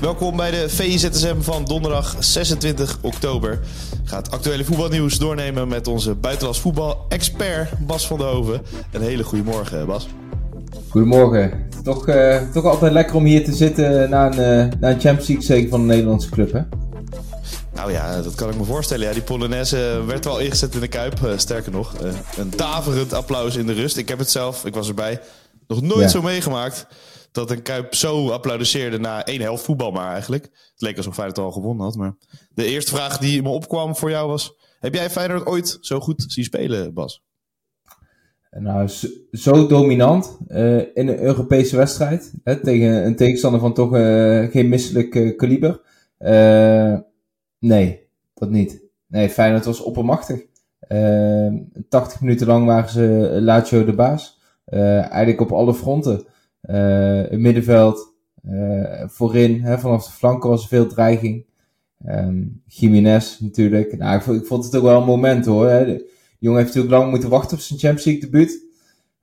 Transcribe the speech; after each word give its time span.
Welkom 0.00 0.36
bij 0.36 0.50
de 0.50 0.68
VIZSM 0.68 1.40
van 1.40 1.64
donderdag 1.64 2.16
26 2.18 2.98
oktober. 3.02 3.52
Ik 4.02 4.08
ga 4.08 4.16
het 4.16 4.30
actuele 4.30 4.64
voetbalnieuws 4.64 5.18
doornemen 5.18 5.68
met 5.68 5.86
onze 5.86 6.14
buitenlands 6.14 6.60
voetbal-expert 6.60 7.86
Bas 7.86 8.06
van 8.06 8.18
der 8.18 8.26
Hoven. 8.26 8.62
Een 8.92 9.00
hele 9.00 9.22
goede 9.22 9.44
morgen, 9.44 9.86
Bas. 9.86 10.08
Goedemorgen. 10.88 11.66
Toch, 11.82 12.08
uh, 12.08 12.42
toch 12.52 12.64
altijd 12.64 12.92
lekker 12.92 13.16
om 13.16 13.24
hier 13.24 13.44
te 13.44 13.52
zitten 13.52 14.10
na 14.10 14.26
een, 14.26 14.68
uh, 14.68 14.72
na 14.80 14.90
een 14.90 15.00
Champions 15.00 15.28
League 15.28 15.44
zeker 15.44 15.68
van 15.68 15.80
een 15.80 15.86
Nederlandse 15.86 16.30
club, 16.30 16.52
hè? 16.52 16.60
Nou 17.74 17.92
ja, 17.92 18.22
dat 18.22 18.34
kan 18.34 18.48
ik 18.50 18.56
me 18.56 18.64
voorstellen. 18.64 19.06
Ja, 19.06 19.12
die 19.12 19.22
Polonaise 19.22 20.02
werd 20.06 20.24
wel 20.24 20.38
ingezet 20.38 20.74
in 20.74 20.80
de 20.80 20.88
Kuip. 20.88 21.20
Uh, 21.24 21.30
sterker 21.36 21.72
nog, 21.72 21.94
een 22.36 22.52
daverend 22.56 23.12
applaus 23.12 23.56
in 23.56 23.66
de 23.66 23.72
rust. 23.72 23.96
Ik 23.96 24.08
heb 24.08 24.18
het 24.18 24.30
zelf, 24.30 24.64
ik 24.64 24.74
was 24.74 24.88
erbij, 24.88 25.20
nog 25.66 25.82
nooit 25.82 26.00
ja. 26.00 26.08
zo 26.08 26.22
meegemaakt 26.22 26.86
dat 27.32 27.50
een 27.50 27.62
Kuip 27.62 27.94
zo 27.94 28.30
applaudisseerde 28.30 28.98
na 28.98 29.24
één 29.24 29.40
helft 29.40 29.64
voetbal 29.64 29.90
maar 29.90 30.12
eigenlijk. 30.12 30.42
Het 30.42 30.80
leek 30.80 30.96
alsof 30.96 31.14
Feyenoord 31.14 31.38
al 31.38 31.52
gewonnen 31.52 31.84
had. 31.84 31.96
Maar 31.96 32.16
de 32.54 32.64
eerste 32.64 32.94
vraag 32.94 33.18
die 33.18 33.42
me 33.42 33.48
opkwam 33.48 33.96
voor 33.96 34.10
jou 34.10 34.28
was... 34.28 34.58
Heb 34.80 34.94
jij 34.94 35.10
Feyenoord 35.10 35.46
ooit 35.46 35.78
zo 35.80 36.00
goed 36.00 36.24
zien 36.26 36.44
spelen, 36.44 36.94
Bas? 36.94 37.22
Nou, 38.50 38.88
zo, 39.32 39.66
dominant 39.66 40.38
uh, 40.48 40.78
in 40.78 41.08
een 41.08 41.18
Europese 41.18 41.76
wedstrijd. 41.76 42.32
Hè, 42.44 42.60
tegen 42.60 43.06
een 43.06 43.16
tegenstander 43.16 43.60
van 43.60 43.74
toch 43.74 43.96
uh, 43.96 44.50
geen 44.50 44.68
misselijk 44.68 45.36
kaliber. 45.36 45.80
nee, 47.58 48.08
dat 48.34 48.50
niet. 48.50 48.82
Nee, 49.06 49.28
Feyenoord 49.28 49.64
was 49.64 49.80
oppermachtig. 49.80 50.40
80 51.88 52.20
minuten 52.20 52.46
lang 52.46 52.66
waren 52.66 52.90
ze 52.90 53.38
Lazio 53.40 53.84
de 53.84 53.94
baas. 53.94 54.40
eigenlijk 54.64 55.40
op 55.40 55.52
alle 55.52 55.74
fronten. 55.74 56.26
Uh, 56.62 57.22
het 57.30 57.38
middenveld, 57.38 58.14
uh, 58.48 59.02
voorin, 59.06 59.62
hè, 59.62 59.78
vanaf 59.78 60.04
de 60.04 60.12
flanken 60.12 60.50
was 60.50 60.62
er 60.62 60.68
veel 60.68 60.86
dreiging. 60.86 61.46
Um, 62.06 62.62
Jiménez 62.66 63.38
natuurlijk. 63.38 63.98
Nou, 63.98 64.16
ik 64.16 64.22
vond, 64.22 64.40
ik 64.40 64.46
vond, 64.46 64.64
het 64.64 64.76
ook 64.76 64.82
wel 64.82 65.00
een 65.00 65.06
moment 65.06 65.46
hoor. 65.46 65.68
Hè. 65.68 65.84
De 65.84 66.10
jongen 66.38 66.58
heeft 66.58 66.74
natuurlijk 66.74 67.00
lang 67.00 67.10
moeten 67.10 67.30
wachten 67.30 67.56
op 67.56 67.62
zijn 67.62 67.78
Champions 67.78 68.04
League 68.04 68.30
debuut. 68.30 68.68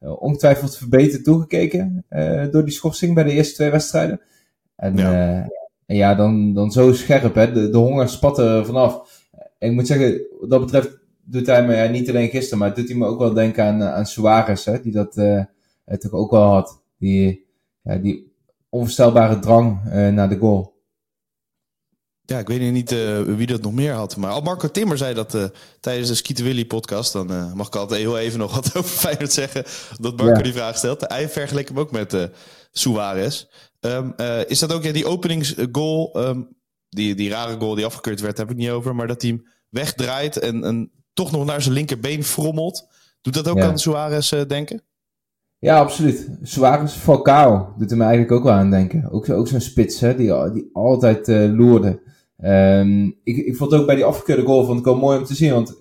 Uh, 0.02 0.22
ongetwijfeld 0.22 0.78
verbeterd 0.78 1.24
toegekeken 1.24 2.06
door 2.52 2.64
die 2.64 2.74
schorsing 2.74 3.14
bij 3.14 3.24
de 3.24 3.32
eerste 3.32 3.54
twee 3.54 3.70
wedstrijden. 3.70 4.22
En 4.76 4.98
ja, 4.98 5.48
en 5.86 5.96
ja 5.96 6.16
dan, 6.16 6.54
dan 6.54 6.72
zo 6.72 6.94
scherp, 6.94 7.36
hè. 7.36 7.52
De, 7.52 7.70
de 7.70 7.78
honger 7.78 8.10
spat 8.10 8.38
er 8.38 8.66
vanaf. 8.66 9.22
En 9.60 9.70
ik 9.70 9.76
moet 9.76 9.88
zeggen, 9.88 10.22
wat 10.40 10.50
dat 10.50 10.60
betreft 10.62 10.98
doet 11.24 11.48
hij 11.48 11.66
me, 11.66 11.76
ja, 11.76 11.88
niet 11.88 12.10
alleen 12.10 12.30
gisteren, 12.30 12.58
maar 12.58 12.74
doet 12.74 12.88
hij 12.88 12.98
me 12.98 13.06
ook 13.06 13.20
wel 13.20 13.34
denken 13.34 13.64
aan, 13.64 13.84
aan 13.84 14.06
Suarez, 14.06 14.66
hè, 14.66 14.82
die 14.82 14.92
dat 14.92 15.14
toch 16.00 16.12
ook 16.12 16.32
wel 16.32 16.44
had. 16.44 16.82
Die, 16.98 17.48
ja, 17.82 17.96
die 17.96 18.36
onvoorstelbare 18.70 19.40
drang 19.40 19.86
uh, 19.86 20.10
naar 20.10 20.30
de 20.30 20.38
goal. 20.38 20.76
Ja, 22.22 22.40
ik 22.40 22.48
weet 22.48 22.72
niet 22.72 22.92
uh, 22.92 23.22
wie 23.22 23.48
dat 23.48 23.62
nog 23.62 23.74
meer 23.74 23.94
had. 23.94 24.18
Maar 24.18 24.32
al 24.32 24.42
Marco 24.42 24.72
Timmer 24.72 24.98
zei 24.98 25.14
dat 25.14 25.36
uh, 25.36 25.44
tijdens 25.80 26.08
de 26.08 26.16
Skeeter 26.16 26.44
Willy 26.44 26.66
podcast. 26.66 27.14
Dan 27.14 27.32
uh, 27.32 27.54
mag 27.54 27.68
ik 27.68 27.76
altijd 27.76 28.00
heel 28.00 28.18
even 28.18 28.40
nog 28.40 28.56
wat 28.56 28.76
over 28.78 28.90
Feyenoord 28.90 29.34
zeggen. 29.34 29.64
Dat 30.00 30.18
Marco 30.18 30.38
ja. 30.38 30.42
die 30.42 30.54
vraag 30.54 30.78
stelt. 30.78 31.02
Hij 31.08 31.30
vergeleek 31.30 31.68
hem 31.68 31.80
ook 31.80 31.92
met 31.92 32.30
Suarez. 32.72 33.46
Um, 33.80 34.14
is 34.48 34.60
dat 34.60 34.74
ook 34.74 34.84
ja, 34.84 34.92
die 34.92 35.06
openingsgoal? 35.06 36.28
Um, 36.28 36.56
die, 36.90 37.16
die 37.16 37.30
rare 37.30 37.60
goal 37.60 37.76
die 37.76 37.86
afgekeurd 37.86 38.20
werd, 38.20 38.38
heb 38.38 38.52
ik 38.52 38.58
niet 38.58 38.70
over. 38.70 38.96
Maar 38.96 39.08
dat 39.08 39.22
hij 39.22 39.32
hem 39.32 39.48
wegdraait 39.70 40.38
en, 40.38 40.64
en 40.64 40.92
toch 41.14 41.32
nog 41.32 41.46
naar 41.46 41.62
zijn 41.62 41.74
linkerbeen 41.74 42.24
frommelt. 42.24 42.88
Doet 43.22 43.34
dat 43.34 43.48
ook 43.48 43.58
ja. 43.58 43.68
aan 43.68 43.80
Suarez 43.80 44.30
denken? 44.30 44.84
Ja, 45.60 45.80
absoluut. 45.80 46.30
Suarez 46.42 46.94
Falcao 46.94 47.74
doet 47.78 47.92
er 47.92 47.98
me 47.98 48.04
eigenlijk 48.04 48.32
ook 48.32 48.44
wel 48.44 48.54
aan 48.54 48.70
denken. 48.70 49.12
Ook, 49.12 49.30
ook 49.30 49.48
zo'n 49.48 49.60
spits, 49.60 50.00
hè, 50.00 50.16
die, 50.16 50.52
die 50.52 50.70
altijd 50.74 51.28
uh, 51.28 51.56
loerde. 51.58 52.02
Um, 52.44 53.20
ik, 53.24 53.38
ik 53.38 53.56
vond 53.56 53.74
ook 53.74 53.86
bij 53.86 53.96
die 53.96 54.06
afgekeurde 54.06 54.46
goal 54.46 54.66
vond 54.66 54.80
ik 54.80 54.86
wel 54.86 54.98
mooi 54.98 55.18
om 55.18 55.24
te 55.24 55.36
zien. 55.36 55.54
Want 55.54 55.76